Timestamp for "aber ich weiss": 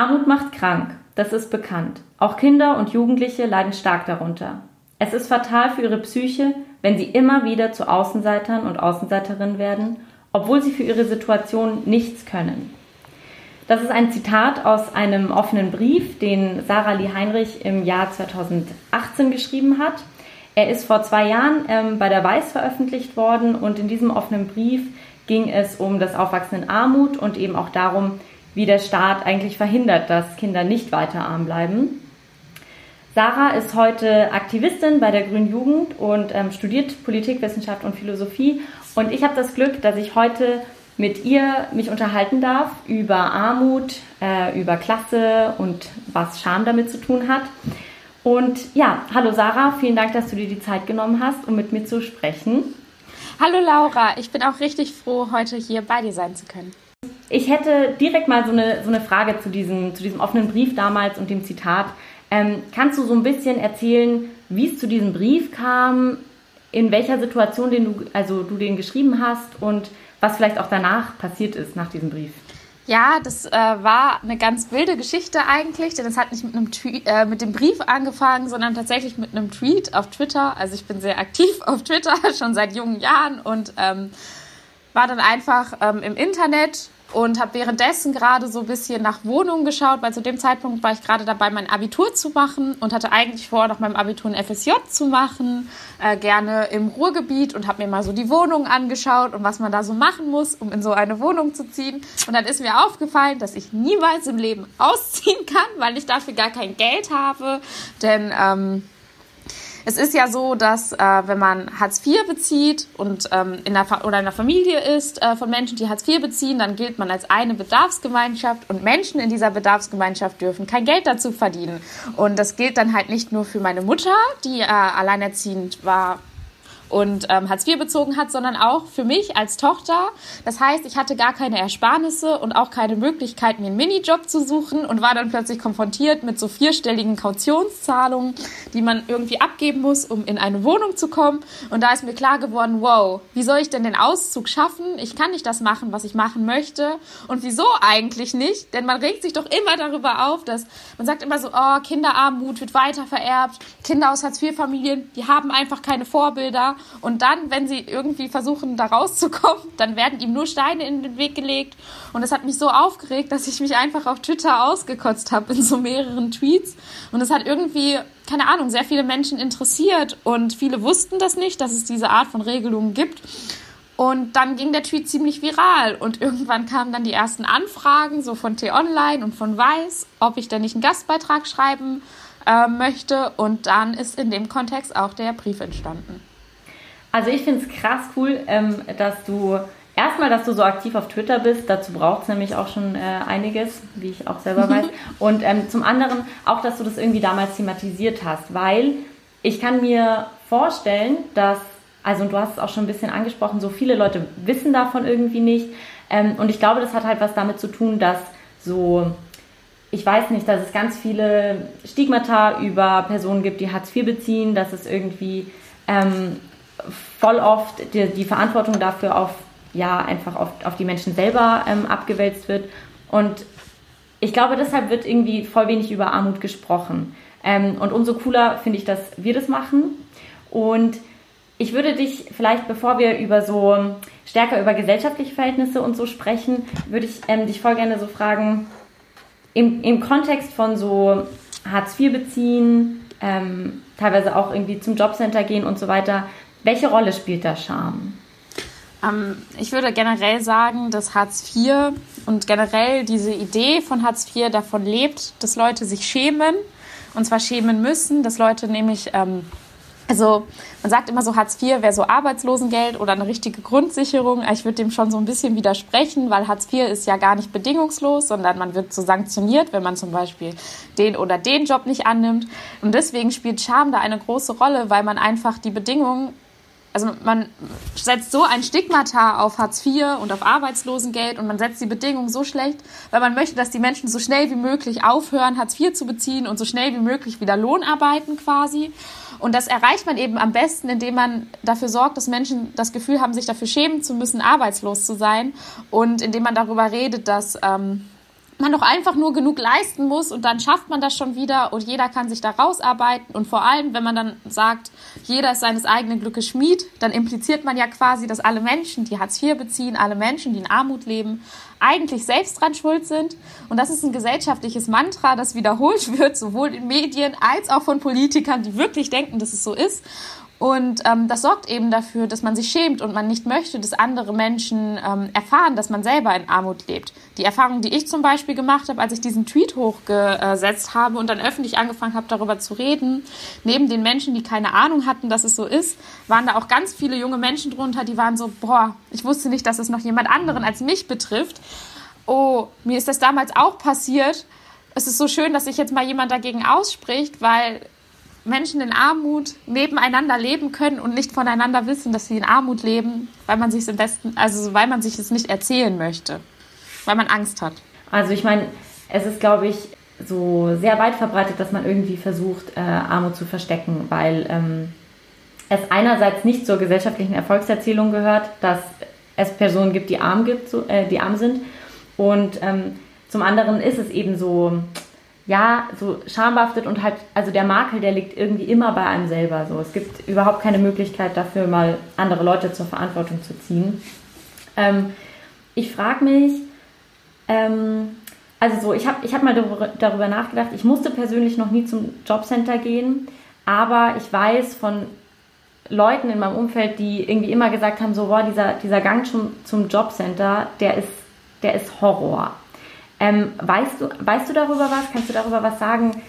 393.64-394.74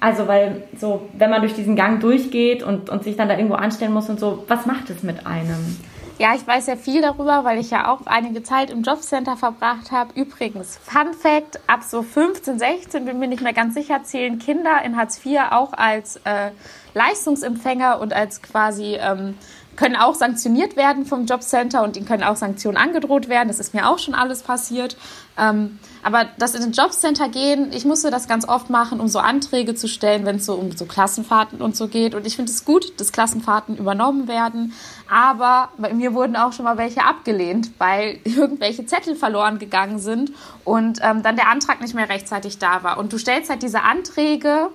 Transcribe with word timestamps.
Also, 0.00 0.28
weil 0.28 0.64
so, 0.78 1.08
wenn 1.14 1.30
man 1.30 1.40
durch 1.40 1.54
diesen 1.54 1.74
Gang 1.76 2.00
durchgeht 2.00 2.62
und, 2.62 2.88
und 2.88 3.04
sich 3.04 3.16
dann 3.16 3.28
da 3.28 3.36
irgendwo 3.36 3.56
anstellen 3.56 3.92
muss 3.92 4.08
und 4.08 4.20
so, 4.20 4.44
was 4.46 4.66
macht 4.66 4.88
es 4.88 5.02
mit 5.02 5.26
einem? 5.26 5.76
Ja, 6.18 6.34
ich 6.34 6.46
weiß 6.46 6.64
sehr 6.64 6.78
viel 6.78 7.02
darüber, 7.02 7.44
weil 7.44 7.58
ich 7.58 7.70
ja 7.70 7.92
auch 7.92 8.06
einige 8.06 8.42
Zeit 8.42 8.70
im 8.70 8.82
Jobcenter 8.82 9.36
verbracht 9.36 9.90
habe. 9.92 10.18
Übrigens, 10.18 10.78
Fun 10.82 11.12
Fact, 11.12 11.60
ab 11.66 11.82
so 11.82 12.02
15, 12.02 12.58
16, 12.58 13.04
bin 13.04 13.18
mir 13.18 13.28
nicht 13.28 13.42
mehr 13.42 13.52
ganz 13.52 13.74
sicher, 13.74 14.02
zählen 14.02 14.38
Kinder 14.38 14.80
in 14.82 14.96
Hartz 14.96 15.20
IV 15.22 15.40
auch 15.50 15.74
als 15.74 16.16
äh, 16.24 16.52
Leistungsempfänger 16.94 18.00
und 18.00 18.14
als 18.14 18.40
quasi 18.40 18.96
ähm, 18.98 19.34
können 19.76 19.96
auch 19.96 20.14
sanktioniert 20.14 20.76
werden 20.76 21.06
vom 21.06 21.26
Jobcenter 21.26 21.82
und 21.82 21.96
ihnen 21.96 22.06
können 22.06 22.22
auch 22.22 22.36
Sanktionen 22.36 22.76
angedroht 22.76 23.28
werden. 23.28 23.48
Das 23.48 23.58
ist 23.58 23.74
mir 23.74 23.88
auch 23.88 23.98
schon 23.98 24.14
alles 24.14 24.42
passiert. 24.42 24.96
Ähm, 25.38 25.78
aber 26.02 26.26
das 26.38 26.54
in 26.54 26.62
den 26.62 26.72
Jobcenter 26.72 27.28
gehen, 27.28 27.70
ich 27.72 27.84
musste 27.84 28.10
das 28.10 28.26
ganz 28.26 28.48
oft 28.48 28.70
machen, 28.70 29.00
um 29.00 29.08
so 29.08 29.18
Anträge 29.18 29.74
zu 29.74 29.86
stellen, 29.86 30.24
wenn 30.24 30.36
es 30.36 30.46
so 30.46 30.54
um 30.54 30.72
so 30.72 30.86
Klassenfahrten 30.86 31.60
und 31.60 31.76
so 31.76 31.88
geht. 31.88 32.14
Und 32.14 32.26
ich 32.26 32.36
finde 32.36 32.50
es 32.50 32.64
gut, 32.64 32.98
dass 32.98 33.12
Klassenfahrten 33.12 33.76
übernommen 33.76 34.28
werden. 34.28 34.72
Aber 35.10 35.70
bei 35.76 35.92
mir 35.92 36.14
wurden 36.14 36.36
auch 36.36 36.52
schon 36.52 36.64
mal 36.64 36.78
welche 36.78 37.04
abgelehnt, 37.04 37.70
weil 37.78 38.18
irgendwelche 38.24 38.86
Zettel 38.86 39.14
verloren 39.14 39.58
gegangen 39.58 39.98
sind 39.98 40.32
und 40.64 41.00
ähm, 41.02 41.22
dann 41.22 41.36
der 41.36 41.48
Antrag 41.48 41.80
nicht 41.80 41.94
mehr 41.94 42.08
rechtzeitig 42.08 42.58
da 42.58 42.82
war. 42.82 42.98
Und 42.98 43.12
du 43.12 43.18
stellst 43.18 43.50
halt 43.50 43.62
diese 43.62 43.82
Anträge 43.82 44.70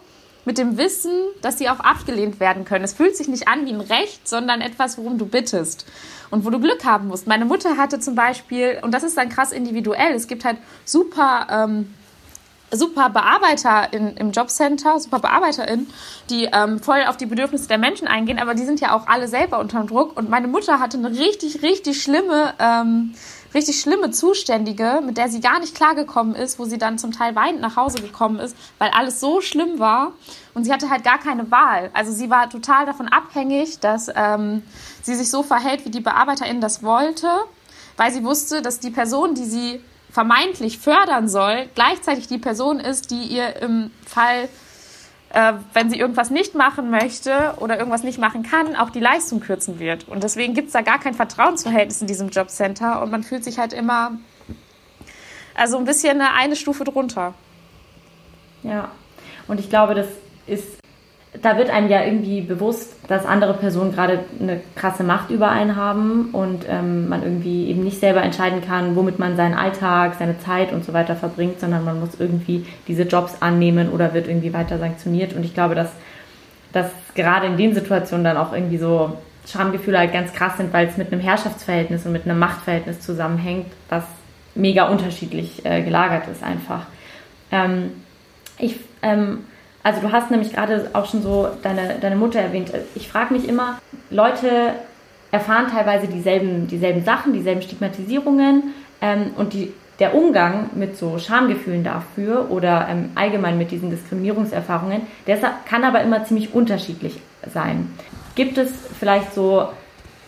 mit 0.46 0.58
dem 0.58 0.78
Wissen, 0.78 1.12
dass 1.42 1.58
sie 1.58 1.70
auch 1.70 1.80
abgelehnt 1.80 2.40
werden 2.40 2.66
können. 2.66 2.84
Es 2.84 2.94
fühlt 2.94 3.16
sich 3.16 3.28
nicht 3.28 3.48
an 3.48 3.66
wie 3.66 3.74
ein 3.74 3.82
Recht, 3.82 4.28
sondern 4.28 4.62
etwas, 4.62 4.98
worum 4.98 5.18
du 5.18 5.26
bittest 5.26 5.86
und 6.30 6.46
wo 6.46 6.50
du 6.50 6.60
Glück 6.60 6.84
haben 6.84 7.08
musst. 7.08 7.28
Meine 7.28 7.46
Mutter 7.46 7.78
hatte 7.78 8.00
zum 8.00 8.16
Beispiel, 8.16 8.80
und 8.82 8.94
das 8.94 9.04
ist 9.04 9.18
dann 9.18 9.30
krass 9.30 9.52
individuell, 9.52 10.14
es 10.14 10.28
gibt 10.28 10.46
halt 10.46 10.58
super, 10.86 11.48
ähm, 11.50 11.94
super 12.72 13.10
Bearbeiter 13.10 13.92
in, 13.92 14.16
im 14.16 14.32
Jobcenter, 14.32 15.00
super 15.00 15.20
BearbeiterInnen, 15.20 15.88
die 16.30 16.50
ähm, 16.52 16.80
voll 16.80 17.04
auf 17.08 17.18
die 17.18 17.26
Bedürfnisse 17.26 17.68
der 17.68 17.78
Menschen 17.78 18.08
eingehen, 18.08 18.40
aber 18.40 18.56
die 18.56 18.64
sind 18.64 18.80
ja 18.80 18.96
auch 18.96 19.08
alle 19.08 19.28
selber 19.28 19.60
unter 19.60 19.84
Druck. 19.84 20.18
Und 20.18 20.30
meine 20.30 20.48
Mutter 20.48 20.80
hatte 20.80 20.98
eine 20.98 21.12
richtig, 21.12 21.62
richtig 21.62 22.02
schlimme 22.02 22.54
ähm, 22.60 23.14
richtig 23.54 23.82
schlimme 23.82 24.12
Zuständige, 24.12 25.02
mit 25.06 25.18
der 25.18 25.30
sie 25.30 25.42
gar 25.42 25.60
nicht 25.60 25.76
klargekommen 25.76 26.36
ist, 26.36 26.60
wo 26.60 26.66
sie 26.66 26.78
dann 26.78 26.98
zum 26.98 27.12
Teil 27.12 27.36
weinend 27.36 27.62
nach 27.62 27.76
Hause 27.76 28.02
gekommen 28.02 28.40
ist, 28.40 28.56
weil 28.78 28.90
alles 28.92 29.20
so 29.20 29.42
schlimm 29.42 29.80
war 29.80 30.14
und 30.54 30.64
sie 30.64 30.74
hatte 30.74 30.90
halt 30.90 31.04
gar 31.04 31.20
keine 31.20 31.52
Wahl. 31.52 31.90
Also 31.94 32.12
sie 32.12 32.30
war 32.30 32.50
total 32.50 32.86
davon 32.86 33.08
abhängig, 33.08 33.80
dass 33.80 34.10
ähm, 34.16 34.64
sie 35.02 35.16
sich 35.16 35.30
so 35.30 35.44
verhält, 35.44 35.86
wie 35.86 35.92
die 35.92 36.02
Bearbeiterin 36.02 36.62
das 36.62 36.84
wollte, 36.84 37.28
weil 37.98 38.12
sie 38.12 38.24
wusste, 38.24 38.62
dass 38.62 38.80
die 38.80 38.92
Person, 38.92 39.36
die 39.36 39.46
sie 39.46 39.82
vermeintlich 40.10 40.78
fördern 40.78 41.30
soll, 41.30 41.70
gleichzeitig 41.74 42.28
die 42.28 42.38
Person 42.38 42.80
ist, 42.80 43.12
die 43.12 43.24
ihr 43.24 43.56
im 43.62 43.92
Fall 44.06 44.50
äh, 45.34 45.54
wenn 45.74 45.90
sie 45.90 45.98
irgendwas 45.98 46.30
nicht 46.30 46.56
machen 46.56 46.90
möchte 46.90 47.54
oder 47.58 47.78
irgendwas 47.78 48.04
nicht 48.04 48.20
machen 48.20 48.44
kann, 48.44 48.76
auch 48.76 48.90
die 48.90 49.00
Leistung 49.00 49.40
kürzen 49.40 49.80
wird. 49.80 50.08
Und 50.08 50.24
deswegen 50.24 50.54
gibt 50.54 50.68
es 50.68 50.74
da 50.74 50.82
gar 50.82 51.00
kein 51.00 51.14
Vertrauensverhältnis 51.14 52.02
in 52.02 52.08
diesem 52.08 52.30
Jobcenter 52.30 53.02
und 53.02 53.12
man 53.12 53.24
fühlt 53.24 53.44
sich 53.44 53.58
halt 53.58 53.72
immer, 53.72 54.18
also 55.56 55.78
ein 55.78 55.86
bisschen 55.86 56.20
eine, 56.20 56.34
eine 56.34 56.56
Stufe 56.56 56.84
drunter. 56.84 57.34
Ja, 58.64 58.92
und 59.48 59.60
ich 59.60 59.70
glaube, 59.70 59.96
das 59.96 60.08
ist 60.48 60.81
da 61.40 61.58
wird 61.58 61.70
einem 61.70 61.90
ja 61.90 62.04
irgendwie 62.04 62.42
bewusst, 62.42 62.94
dass 63.08 63.26
andere 63.26 63.54
Personen 63.54 63.94
gerade 63.94 64.20
eine 64.40 64.60
krasse 64.76 65.04
Macht 65.04 65.30
über 65.30 65.50
einen 65.50 65.78
haben 65.78 66.30
und 66.34 66.66
ähm, 66.68 67.08
man 67.08 67.24
irgendwie 67.24 67.70
eben 67.70 67.84
nicht 67.84 68.02
selber 68.02 68.22
entscheiden 68.22 68.62
kann, 68.62 68.98
womit 68.98 69.18
man 69.18 69.38
seinen 69.38 69.54
Alltag, 69.54 70.16
seine 70.20 70.40
Zeit 70.40 70.74
und 70.74 70.84
so 70.84 70.92
weiter 70.92 71.16
verbringt, 71.16 71.62
sondern 71.62 71.86
man 71.86 72.02
muss 72.02 72.20
irgendwie 72.20 72.66
diese 72.88 73.04
Jobs 73.04 73.42
annehmen 73.42 73.90
oder 73.92 74.14
wird 74.14 74.28
irgendwie 74.28 74.54
weiter 74.54 74.78
sanktioniert. 74.78 75.34
Und 75.34 75.46
ich 75.46 75.54
glaube, 75.54 75.74
dass, 75.74 75.92
dass 76.74 76.92
gerade 77.16 77.48
in 77.48 77.56
den 77.56 77.74
Situationen 77.74 78.26
dann 78.26 78.36
auch 78.36 78.52
irgendwie 78.52 78.78
so 78.78 79.18
Schamgefühle 79.48 80.00
halt 80.00 80.12
ganz 80.12 80.34
krass 80.34 80.58
sind, 80.58 80.74
weil 80.74 80.88
es 80.88 80.98
mit 80.98 81.14
einem 81.14 81.22
Herrschaftsverhältnis 81.22 82.06
und 82.06 82.12
mit 82.12 82.26
einem 82.26 82.40
Machtverhältnis 82.40 83.00
zusammenhängt, 83.00 83.68
was 83.88 84.04
mega 84.54 84.90
unterschiedlich 84.90 85.66
äh, 85.66 85.82
gelagert 85.82 86.28
ist 86.28 86.44
einfach. 86.44 86.88
Ähm, 87.54 87.92
ich 88.60 88.76
ähm, 89.02 89.46
also 89.84 90.02
du 90.02 90.12
hast 90.12 90.32
nämlich 90.32 90.54
gerade 90.54 90.90
auch 90.94 91.10
schon 91.10 91.22
so 91.22 91.50
deine, 91.64 91.96
deine 92.00 92.16
Mutter 92.16 92.40
erwähnt. 92.40 92.72
Ich 92.96 93.10
frage 93.10 93.34
mich 93.34 93.48
immer, 93.48 93.80
Leute 94.10 94.74
erfahren 95.32 95.68
teilweise 95.72 96.08
dieselben, 96.08 96.68
dieselben 96.68 97.04
Sachen, 97.04 97.34
dieselben 97.34 97.62
Stigmatisierungen 97.62 98.74
ähm, 99.02 99.32
und 99.38 99.54
die, 99.54 99.74
der 100.00 100.14
Umgang 100.14 100.70
mit 100.76 100.98
so 100.98 101.18
Schamgefühlen 101.18 101.84
dafür 101.84 102.52
oder 102.52 102.88
ähm, 102.90 103.12
allgemein 103.16 103.58
mit 103.58 103.72
diesen 103.72 103.90
Diskriminierungserfahrungen, 103.90 105.02
der 105.28 105.40
kann 105.66 105.84
aber 105.84 106.02
immer 106.02 106.26
ziemlich 106.26 106.54
unterschiedlich 106.54 107.20
sein. 107.52 107.92
Gibt 108.36 108.58
es 108.58 108.72
vielleicht 109.00 109.34
so 109.34 109.70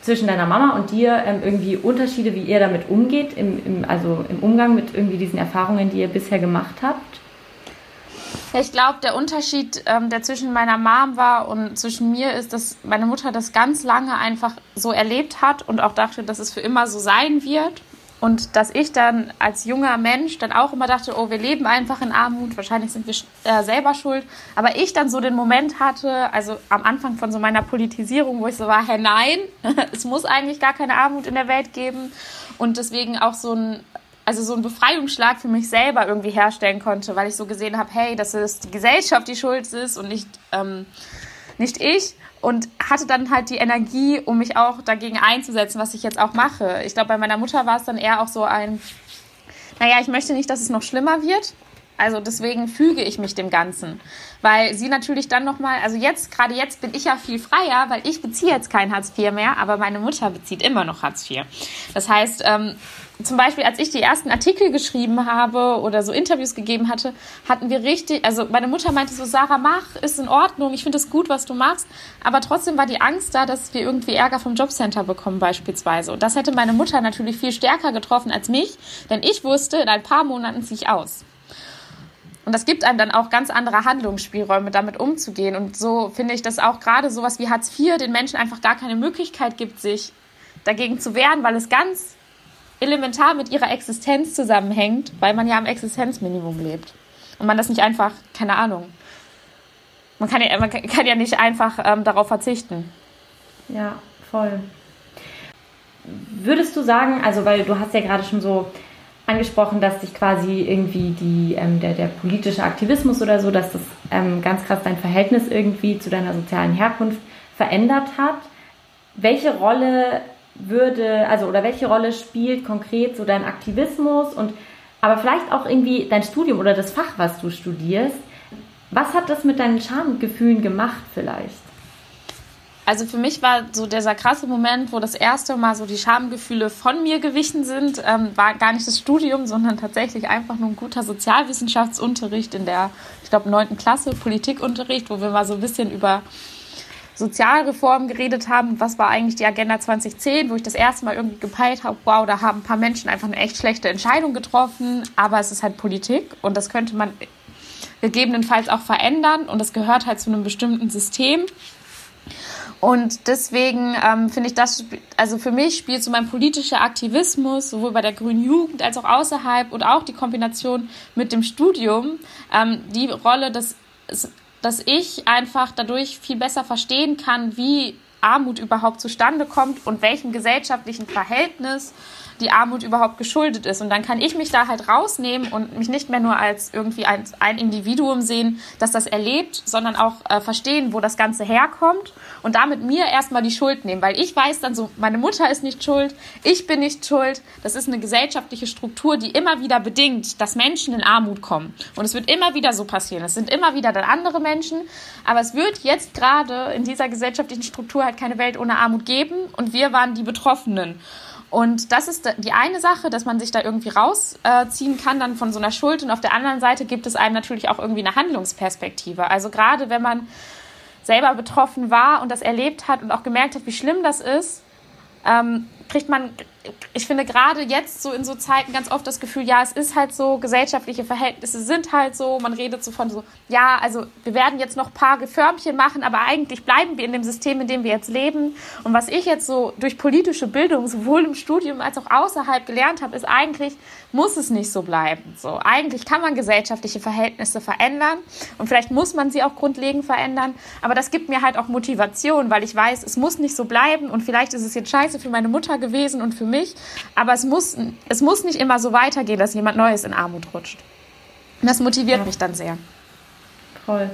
zwischen 0.01 0.27
deiner 0.27 0.45
Mama 0.45 0.75
und 0.75 0.91
dir 0.91 1.24
ähm, 1.25 1.41
irgendwie 1.43 1.77
Unterschiede, 1.77 2.33
wie 2.33 2.43
ihr 2.43 2.60
damit 2.60 2.89
umgeht, 2.89 3.38
im, 3.38 3.65
im, 3.65 3.86
also 3.88 4.25
im 4.29 4.39
Umgang 4.39 4.75
mit 4.75 4.93
irgendwie 4.93 5.17
diesen 5.17 5.39
Erfahrungen, 5.39 5.89
die 5.89 6.00
ihr 6.01 6.07
bisher 6.07 6.39
gemacht 6.39 6.75
habt? 6.81 7.23
Ich 8.55 8.72
glaube, 8.72 9.00
der 9.01 9.15
Unterschied, 9.15 9.83
ähm, 9.88 10.10
der 10.10 10.22
zwischen 10.22 10.53
meiner 10.53 10.77
Mom 10.77 11.17
war 11.17 11.48
und 11.48 11.77
zwischen 11.77 12.12
mir, 12.12 12.33
ist, 12.33 12.53
dass 12.53 12.77
meine 12.83 13.07
Mutter 13.07 13.31
das 13.31 13.51
ganz 13.51 13.83
lange 13.83 14.15
einfach 14.15 14.53
so 14.75 14.91
erlebt 14.91 15.41
hat 15.41 15.67
und 15.67 15.81
auch 15.81 15.93
dachte, 15.93 16.24
dass 16.24 16.38
es 16.38 16.53
für 16.53 16.60
immer 16.60 16.86
so 16.86 17.00
sein 17.00 17.43
wird. 17.43 17.81
Und 18.22 18.55
dass 18.55 18.69
ich 18.74 18.93
dann 18.93 19.33
als 19.38 19.65
junger 19.65 19.98
Mensch 19.98 20.38
dann 20.38 20.53
auch 20.53 20.72
immer 20.72 20.88
dachte, 20.88 21.13
oh, 21.17 21.29
wir 21.29 21.39
leben 21.39 21.65
einfach 21.65 22.01
in 22.01 22.13
Armut, 22.13 22.55
wahrscheinlich 22.55 22.93
sind 22.93 23.05
wir 23.05 23.13
äh, 23.43 23.63
selber 23.63 23.93
schuld. 23.93 24.24
Aber 24.55 24.77
ich 24.77 24.93
dann 24.93 25.10
so 25.10 25.19
den 25.19 25.36
Moment 25.36 25.81
hatte, 25.81 26.31
also 26.31 26.55
am 26.69 26.83
Anfang 26.83 27.17
von 27.17 27.33
so 27.33 27.39
meiner 27.39 27.63
Politisierung, 27.63 28.39
wo 28.39 28.48
ich 28.48 28.55
so 28.55 28.65
war, 28.65 28.88
hey, 28.88 28.98
nein, 28.98 29.39
es 29.91 30.05
muss 30.05 30.24
eigentlich 30.24 30.62
gar 30.62 30.72
keine 30.72 30.95
Armut 30.95 31.27
in 31.27 31.33
der 31.33 31.50
Welt 31.50 31.74
geben. 31.74 32.13
Und 32.57 32.77
deswegen 32.77 33.17
auch 33.17 33.33
so 33.33 33.55
ein 33.55 33.83
also 34.25 34.44
so 34.44 34.53
einen 34.53 34.62
Befreiungsschlag 34.62 35.39
für 35.39 35.48
mich 35.48 35.70
selber 35.70 36.08
irgendwie 36.08 36.30
herstellen 36.30 36.80
konnte, 36.80 37.15
weil 37.15 37.27
ich 37.27 37.36
so 37.36 37.46
gesehen 37.46 37.77
habe, 37.77 37.89
hey, 37.94 38.15
dass 38.15 38.34
es 38.34 38.60
die 38.60 38.72
Gesellschaft, 38.72 39.27
die 39.27 39.36
schuld 39.36 39.72
ist 39.72 39.98
und 39.98 40.08
nicht, 40.08 40.27
ähm, 40.51 40.86
nicht 41.58 41.82
ich. 41.82 42.15
Und 42.42 42.68
hatte 42.89 43.06
dann 43.06 43.30
halt 43.30 43.50
die 43.50 43.56
Energie, 43.56 44.20
um 44.20 44.38
mich 44.38 44.58
auch 44.58 44.82
dagegen 44.82 45.18
einzusetzen, 45.18 45.80
was 45.80 45.94
ich 45.94 46.03
jetzt 46.03 46.20
auch 46.20 46.34
mache. 46.34 46.84
Ich 46.86 46.94
glaube, 46.94 47.08
bei 47.08 47.18
meiner 47.18 47.38
Mutter 47.38 47.65
war 47.65 47.77
es 47.77 47.86
dann 47.86 47.98
eher 47.98 48.22
auch 48.22 48.27
so 48.27 48.44
ein, 48.44 48.82
naja, 49.80 49.96
ich 50.01 50.10
möchte 50.10 50.34
nicht, 50.34 50.50
dass 50.50 50.60
es 50.60 50.70
noch 50.70 50.82
schlimmer 50.82 51.22
wird. 51.22 51.53
Also 51.96 52.20
deswegen 52.20 52.68
füge 52.68 53.03
ich 53.03 53.20
mich 53.20 53.36
dem 53.36 53.50
Ganzen, 53.50 54.01
weil 54.42 54.74
sie 54.74 54.89
natürlich 54.89 55.27
dann 55.27 55.46
noch 55.46 55.60
mal, 55.60 55.80
also 55.84 55.96
jetzt 55.96 56.32
gerade 56.32 56.56
jetzt 56.56 56.82
bin 56.82 56.94
ich 56.94 57.06
ja 57.06 57.18
viel 57.18 57.38
freier, 57.38 57.86
weil 57.88 58.01
ich 58.06 58.22
beziehe 58.22 58.51
jetzt 58.51 58.70
kein 58.70 58.94
Hartz 58.94 59.13
IV 59.15 59.32
mehr, 59.32 59.58
aber 59.58 59.77
meine 59.77 60.00
Mutter 60.00 60.32
bezieht 60.32 60.63
immer 60.63 60.86
noch 60.86 61.03
Hartz 61.03 61.30
IV. 61.30 61.44
Das 61.94 62.10
heißt, 62.10 62.44
ähm, 62.46 62.75
zum 63.22 63.38
Beispiel, 63.38 63.63
als 63.63 63.79
ich 63.79 63.91
die 63.91 64.01
ersten 64.01 64.32
Artikel 64.32 64.72
geschrieben 64.72 65.25
habe 65.25 65.82
oder 65.82 66.01
so 66.01 66.12
Interviews 66.12 66.55
gegeben 66.55 66.89
hatte, 66.89 67.13
hatten 67.48 67.70
wir 67.70 67.84
richtig, 67.84 68.25
also 68.25 68.46
meine 68.46 68.67
Mutter 68.67 68.91
meinte 68.91 69.13
so, 69.13 69.24
Sarah, 69.24 69.60
mach, 69.60 69.96
ist 70.01 70.20
in 70.20 70.27
Ordnung, 70.27 70.74
ich 70.74 70.84
finde 70.84 70.98
es 70.98 71.10
gut, 71.10 71.29
was 71.29 71.46
du 71.46 71.53
machst, 71.53 71.88
aber 72.24 72.41
trotzdem 72.41 72.77
war 72.77 72.86
die 72.86 73.01
Angst 73.01 73.36
da, 73.36 73.46
dass 73.46 73.74
wir 73.74 73.82
irgendwie 73.82 74.15
Ärger 74.15 74.39
vom 74.39 74.55
Jobcenter 74.55 75.03
bekommen 75.03 75.39
beispielsweise. 75.39 76.12
Und 76.12 76.24
das 76.24 76.36
hätte 76.36 76.53
meine 76.53 76.74
Mutter 76.74 77.01
natürlich 77.01 77.38
viel 77.38 77.51
stärker 77.51 77.91
getroffen 77.91 78.32
als 78.32 78.50
mich, 78.50 78.77
denn 79.10 79.22
ich 79.22 79.43
wusste, 79.43 79.77
in 79.77 79.89
ein 79.89 80.03
paar 80.03 80.24
Monaten 80.24 80.63
ziehe 80.63 80.79
ich 80.82 80.89
aus. 80.89 81.24
Und 82.46 82.53
das 82.53 82.65
gibt 82.65 82.84
einem 82.84 82.98
dann 82.98 83.12
auch 83.12 83.29
ganz 83.29 83.50
andere 83.50 83.86
Handlungsspielräume, 83.86 84.70
damit 84.70 85.00
umzugehen. 85.00 85.55
Und 85.55 85.77
so 85.77 86.10
finde 86.10 86.34
ich, 86.34 86.41
dass 86.41 86.60
auch 86.60 86.82
gerade 86.82 87.10
sowas 87.10 87.39
wie 87.39 87.50
Hartz 87.50 87.72
IV 87.79 87.98
den 87.98 88.12
Menschen 88.12 88.36
einfach 88.36 88.60
gar 88.60 88.75
keine 88.75 88.98
Möglichkeit 88.98 89.55
gibt, 89.55 89.79
sich 89.79 90.12
dagegen 90.65 91.00
zu 91.00 91.15
wehren, 91.15 91.43
weil 91.43 91.55
es 91.55 91.70
ganz 91.70 92.15
elementar 92.83 93.33
mit 93.33 93.49
ihrer 93.49 93.71
Existenz 93.71 94.35
zusammenhängt, 94.35 95.11
weil 95.19 95.33
man 95.33 95.47
ja 95.47 95.57
am 95.57 95.65
Existenzminimum 95.65 96.63
lebt. 96.63 96.93
Und 97.39 97.47
man 97.47 97.57
das 97.57 97.69
nicht 97.69 97.81
einfach, 97.81 98.11
keine 98.33 98.55
Ahnung, 98.57 98.85
man 100.19 100.29
kann 100.29 100.41
ja, 100.41 100.57
man 100.59 100.69
kann 100.69 101.05
ja 101.05 101.15
nicht 101.15 101.39
einfach 101.39 101.79
ähm, 101.83 102.03
darauf 102.03 102.27
verzichten. 102.27 102.91
Ja, 103.69 103.95
voll. 104.29 104.59
Würdest 106.05 106.75
du 106.75 106.83
sagen, 106.83 107.21
also 107.23 107.45
weil 107.45 107.63
du 107.63 107.79
hast 107.79 107.93
ja 107.93 108.01
gerade 108.01 108.23
schon 108.23 108.41
so 108.41 108.67
angesprochen, 109.25 109.79
dass 109.79 110.01
sich 110.01 110.13
quasi 110.13 110.61
irgendwie 110.61 111.11
die, 111.11 111.55
ähm, 111.55 111.79
der, 111.79 111.93
der 111.93 112.07
politische 112.07 112.63
Aktivismus 112.63 113.21
oder 113.21 113.39
so, 113.39 113.51
dass 113.51 113.71
das 113.71 113.81
ähm, 114.11 114.41
ganz 114.41 114.65
krass 114.65 114.79
dein 114.83 114.97
Verhältnis 114.97 115.47
irgendwie 115.47 115.97
zu 115.97 116.09
deiner 116.09 116.33
sozialen 116.33 116.73
Herkunft 116.73 117.19
verändert 117.55 118.17
hat. 118.17 118.37
Welche 119.15 119.55
Rolle 119.55 120.21
würde, 120.55 121.27
also 121.27 121.48
oder 121.48 121.63
welche 121.63 121.88
Rolle 121.88 122.12
spielt 122.12 122.65
konkret 122.65 123.17
so 123.17 123.25
dein 123.25 123.43
Aktivismus 123.43 124.33
und 124.33 124.53
aber 125.01 125.17
vielleicht 125.17 125.51
auch 125.51 125.65
irgendwie 125.65 126.07
dein 126.10 126.24
Studium 126.24 126.60
oder 126.60 126.74
das 126.74 126.91
Fach, 126.91 127.13
was 127.17 127.41
du 127.41 127.50
studierst? 127.50 128.15
Was 128.91 129.13
hat 129.13 129.29
das 129.29 129.43
mit 129.43 129.60
deinen 129.60 129.81
Schamgefühlen 129.81 130.62
gemacht 130.62 131.01
vielleicht? 131.13 131.63
also 132.86 133.05
für 133.05 133.17
mich 133.17 133.41
war 133.41 133.65
so 133.72 133.86
dieser 133.86 134.15
krasse 134.15 134.48
Moment, 134.48 134.91
wo 134.91 135.00
das 135.00 135.15
erste 135.15 135.55
Mal 135.55 135.75
so 135.75 135.86
die 135.86 135.98
Schamgefühle 135.98 136.69
von 136.69 137.03
mir 137.03 137.19
gewichen 137.19 137.63
sind, 137.63 138.01
ähm, 138.05 138.36
war 138.36 138.55
gar 138.55 138.74
nicht 138.74 138.88
das 138.88 139.00
Studium, 139.00 139.45
sondern 139.48 139.77
tatsächlich 139.77 140.27
einfach 140.27 140.55
nur 140.57 140.69
ein 140.69 140.75
guter 140.75 141.03
Sozialwissenschaftsunterricht 141.03 142.53
in 142.55 142.65
der, 142.65 142.89
ich 143.24 143.29
glaube, 143.29 143.50
neunten 143.50 143.77
Klasse, 143.77 144.12
Politikunterricht, 144.12 145.10
wo 145.10 145.22
wir 145.22 145.29
mal 145.29 145.45
so 145.45 145.53
ein 145.53 145.62
bisschen 145.62 145.91
über 145.91 146.24
Sozialreform 147.15 148.08
geredet 148.08 148.48
haben. 148.48 148.79
Was 148.79 148.98
war 148.98 149.10
eigentlich 149.10 149.36
die 149.36 149.46
Agenda 149.46 149.79
2010, 149.79 150.50
wo 150.50 150.55
ich 150.55 150.63
das 150.63 150.75
erste 150.75 151.05
Mal 151.05 151.15
irgendwie 151.15 151.39
gepeilt 151.39 151.84
habe, 151.84 151.98
wow, 152.05 152.25
da 152.25 152.41
haben 152.41 152.60
ein 152.60 152.63
paar 152.63 152.77
Menschen 152.77 153.10
einfach 153.10 153.27
eine 153.27 153.38
echt 153.38 153.58
schlechte 153.58 153.89
Entscheidung 153.89 154.34
getroffen, 154.34 155.03
aber 155.15 155.39
es 155.39 155.51
ist 155.51 155.63
halt 155.63 155.77
Politik 155.77 156.36
und 156.41 156.58
das 156.58 156.70
könnte 156.70 156.96
man 156.96 157.13
gegebenenfalls 158.01 158.67
auch 158.70 158.82
verändern 158.82 159.48
und 159.48 159.60
das 159.60 159.74
gehört 159.74 160.05
halt 160.05 160.20
zu 160.20 160.32
einem 160.32 160.43
bestimmten 160.43 160.89
System. 160.89 161.46
Und 162.79 163.27
deswegen 163.27 163.96
ähm, 164.03 164.29
finde 164.29 164.50
ich 164.50 164.55
das, 164.55 164.84
also 165.15 165.38
für 165.38 165.51
mich 165.51 165.77
spielt 165.77 166.03
so 166.03 166.12
mein 166.12 166.27
politischer 166.27 166.82
Aktivismus, 166.82 167.70
sowohl 167.70 167.93
bei 167.93 168.01
der 168.01 168.12
Grünen 168.12 168.43
Jugend 168.43 168.82
als 168.82 168.98
auch 168.98 169.05
außerhalb 169.05 169.72
und 169.72 169.84
auch 169.84 170.03
die 170.03 170.12
Kombination 170.12 170.89
mit 171.15 171.32
dem 171.32 171.43
Studium, 171.43 172.20
ähm, 172.53 172.82
die 172.93 173.08
Rolle, 173.08 173.51
dass, 173.51 173.77
dass 174.63 174.82
ich 174.86 175.27
einfach 175.27 175.72
dadurch 175.72 176.20
viel 176.20 176.38
besser 176.38 176.63
verstehen 176.63 177.17
kann, 177.17 177.58
wie 177.58 177.96
Armut 178.22 178.58
überhaupt 178.58 179.01
zustande 179.01 179.46
kommt 179.46 179.86
und 179.86 180.01
welchem 180.01 180.32
gesellschaftlichen 180.32 181.05
Verhältnis 181.05 181.93
die 182.39 182.51
Armut 182.51 182.83
überhaupt 182.83 183.17
geschuldet 183.17 183.65
ist. 183.65 183.81
Und 183.81 183.89
dann 183.89 184.01
kann 184.01 184.21
ich 184.21 184.35
mich 184.35 184.49
da 184.49 184.67
halt 184.67 184.87
rausnehmen 184.87 185.51
und 185.51 185.77
mich 185.77 185.89
nicht 185.89 186.09
mehr 186.09 186.19
nur 186.19 186.37
als 186.37 186.71
irgendwie 186.73 187.05
ein, 187.05 187.23
ein 187.39 187.57
Individuum 187.57 188.21
sehen, 188.21 188.59
das 188.79 188.91
das 188.91 189.07
erlebt, 189.07 189.61
sondern 189.65 189.95
auch 189.95 190.15
äh, 190.29 190.41
verstehen, 190.41 190.93
wo 190.93 190.99
das 190.99 191.17
Ganze 191.17 191.43
herkommt 191.43 192.13
und 192.41 192.55
damit 192.55 192.81
mir 192.83 193.05
erstmal 193.05 193.41
die 193.41 193.51
Schuld 193.51 193.85
nehmen, 193.85 194.01
weil 194.01 194.19
ich 194.19 194.35
weiß 194.35 194.59
dann 194.59 194.75
so, 194.75 194.89
meine 194.97 195.17
Mutter 195.17 195.49
ist 195.49 195.63
nicht 195.63 195.83
schuld, 195.83 196.15
ich 196.43 196.67
bin 196.67 196.79
nicht 196.79 197.05
schuld. 197.05 197.41
Das 197.63 197.75
ist 197.75 197.87
eine 197.87 197.99
gesellschaftliche 197.99 198.67
Struktur, 198.67 199.17
die 199.17 199.31
immer 199.31 199.61
wieder 199.61 199.79
bedingt, 199.79 200.39
dass 200.41 200.55
Menschen 200.55 200.93
in 200.93 201.03
Armut 201.03 201.41
kommen. 201.41 201.73
Und 201.95 202.05
es 202.05 202.13
wird 202.13 202.29
immer 202.29 202.53
wieder 202.53 202.73
so 202.73 202.85
passieren. 202.85 203.23
Es 203.23 203.33
sind 203.33 203.49
immer 203.49 203.75
wieder 203.75 203.91
dann 203.91 204.03
andere 204.03 204.39
Menschen, 204.39 204.81
aber 205.25 205.39
es 205.39 205.53
wird 205.53 205.79
jetzt 205.83 206.13
gerade 206.13 206.73
in 206.73 206.83
dieser 206.83 207.09
gesellschaftlichen 207.09 207.63
Struktur 207.63 208.03
halt 208.03 208.17
keine 208.17 208.37
Welt 208.37 208.57
ohne 208.57 208.77
Armut 208.77 209.05
geben 209.05 209.35
und 209.57 209.73
wir 209.73 209.93
waren 209.93 210.13
die 210.13 210.23
Betroffenen. 210.23 210.99
Und 211.53 211.91
das 211.91 212.07
ist 212.07 212.33
die 212.39 212.51
eine 212.51 212.79
Sache, 212.79 213.12
dass 213.12 213.25
man 213.25 213.39
sich 213.39 213.51
da 213.51 213.62
irgendwie 213.62 213.89
rausziehen 213.89 214.98
kann, 214.98 215.19
dann 215.19 215.36
von 215.36 215.53
so 215.53 215.60
einer 215.60 215.69
Schuld. 215.69 216.01
Und 216.01 216.10
auf 216.10 216.19
der 216.19 216.33
anderen 216.33 216.60
Seite 216.60 216.83
gibt 216.83 217.05
es 217.05 217.15
einem 217.15 217.36
natürlich 217.36 217.69
auch 217.69 217.77
irgendwie 217.77 218.00
eine 218.00 218.15
Handlungsperspektive. 218.15 219.29
Also 219.29 219.51
gerade 219.51 219.88
wenn 219.91 220.01
man 220.01 220.27
selber 221.03 221.36
betroffen 221.36 221.91
war 221.91 222.24
und 222.24 222.31
das 222.31 222.41
erlebt 222.41 222.88
hat 222.88 223.03
und 223.03 223.12
auch 223.12 223.22
gemerkt 223.22 223.53
hat, 223.53 223.67
wie 223.67 223.72
schlimm 223.72 224.01
das 224.01 224.19
ist, 224.19 224.63
ähm, 225.27 225.69
kriegt 225.93 226.09
man, 226.09 226.31
ich 226.93 227.05
finde 227.05 227.23
gerade 227.23 227.62
jetzt 227.62 228.01
so 228.01 228.13
in 228.13 228.25
so 228.25 228.33
Zeiten 228.33 228.73
ganz 228.73 228.89
oft 228.89 229.05
das 229.05 229.19
Gefühl, 229.19 229.43
ja, 229.43 229.62
es 229.62 229.73
ist 229.73 229.95
halt 229.95 230.12
so, 230.12 230.39
gesellschaftliche 230.39 231.03
Verhältnisse 231.03 231.62
sind 231.63 231.93
halt 231.93 232.15
so, 232.15 232.39
man 232.39 232.53
redet 232.53 232.83
so 232.83 232.89
von 232.89 233.12
so, 233.12 233.23
ja, 233.47 233.77
also 233.79 234.07
wir 234.23 234.33
werden 234.33 234.57
jetzt 234.57 234.75
noch 234.75 234.88
ein 234.88 234.93
paar 234.93 235.19
Geförmchen 235.19 235.75
machen, 235.75 236.01
aber 236.01 236.21
eigentlich 236.21 236.65
bleiben 236.65 236.97
wir 236.97 237.05
in 237.05 237.13
dem 237.13 237.23
System, 237.23 237.62
in 237.62 237.67
dem 237.67 237.83
wir 237.83 237.91
jetzt 237.91 238.09
leben. 238.09 238.55
Und 238.83 238.93
was 238.93 239.07
ich 239.07 239.25
jetzt 239.25 239.45
so 239.45 239.73
durch 239.77 240.00
politische 240.00 240.47
Bildung, 240.47 240.88
sowohl 240.88 241.25
im 241.25 241.35
Studium 241.35 241.79
als 241.79 242.00
auch 242.00 242.09
außerhalb 242.09 242.65
gelernt 242.65 243.03
habe, 243.03 243.15
ist 243.15 243.25
eigentlich, 243.25 243.75
muss 244.12 244.35
es 244.35 244.50
nicht 244.50 244.71
so 244.71 244.81
bleiben. 244.81 245.35
So, 245.38 245.59
eigentlich 245.63 246.05
kann 246.05 246.21
man 246.21 246.33
gesellschaftliche 246.33 247.00
Verhältnisse 247.00 247.62
verändern 247.62 248.17
und 248.57 248.67
vielleicht 248.67 248.89
muss 248.89 249.13
man 249.13 249.29
sie 249.29 249.43
auch 249.43 249.55
grundlegend 249.55 250.05
verändern, 250.05 250.55
aber 250.81 250.95
das 250.95 251.12
gibt 251.12 251.29
mir 251.29 251.43
halt 251.43 251.55
auch 251.55 251.67
Motivation, 251.67 252.50
weil 252.50 252.63
ich 252.63 252.73
weiß, 252.73 253.03
es 253.03 253.15
muss 253.15 253.38
nicht 253.38 253.55
so 253.55 253.65
bleiben 253.65 254.09
und 254.09 254.21
vielleicht 254.21 254.55
ist 254.55 254.63
es 254.63 254.73
jetzt 254.73 254.89
scheiße 254.89 255.19
für 255.19 255.29
meine 255.29 255.50
Mutter 255.50 255.77
gewesen 255.83 256.21
und 256.21 256.33
für 256.33 256.45
mich. 256.45 256.75
Aber 257.15 257.33
es 257.33 257.43
muss, 257.43 257.77
es 258.09 258.21
muss 258.21 258.43
nicht 258.43 258.59
immer 258.59 258.79
so 258.79 258.93
weitergehen, 258.93 259.39
dass 259.39 259.53
jemand 259.53 259.77
Neues 259.77 260.03
in 260.03 260.13
Armut 260.13 260.47
rutscht. 260.53 260.79
Und 261.61 261.69
das 261.69 261.79
motiviert 261.79 262.19
ja. 262.19 262.25
mich 262.25 262.37
dann 262.37 262.53
sehr. 262.53 262.77
Toll. 263.85 264.09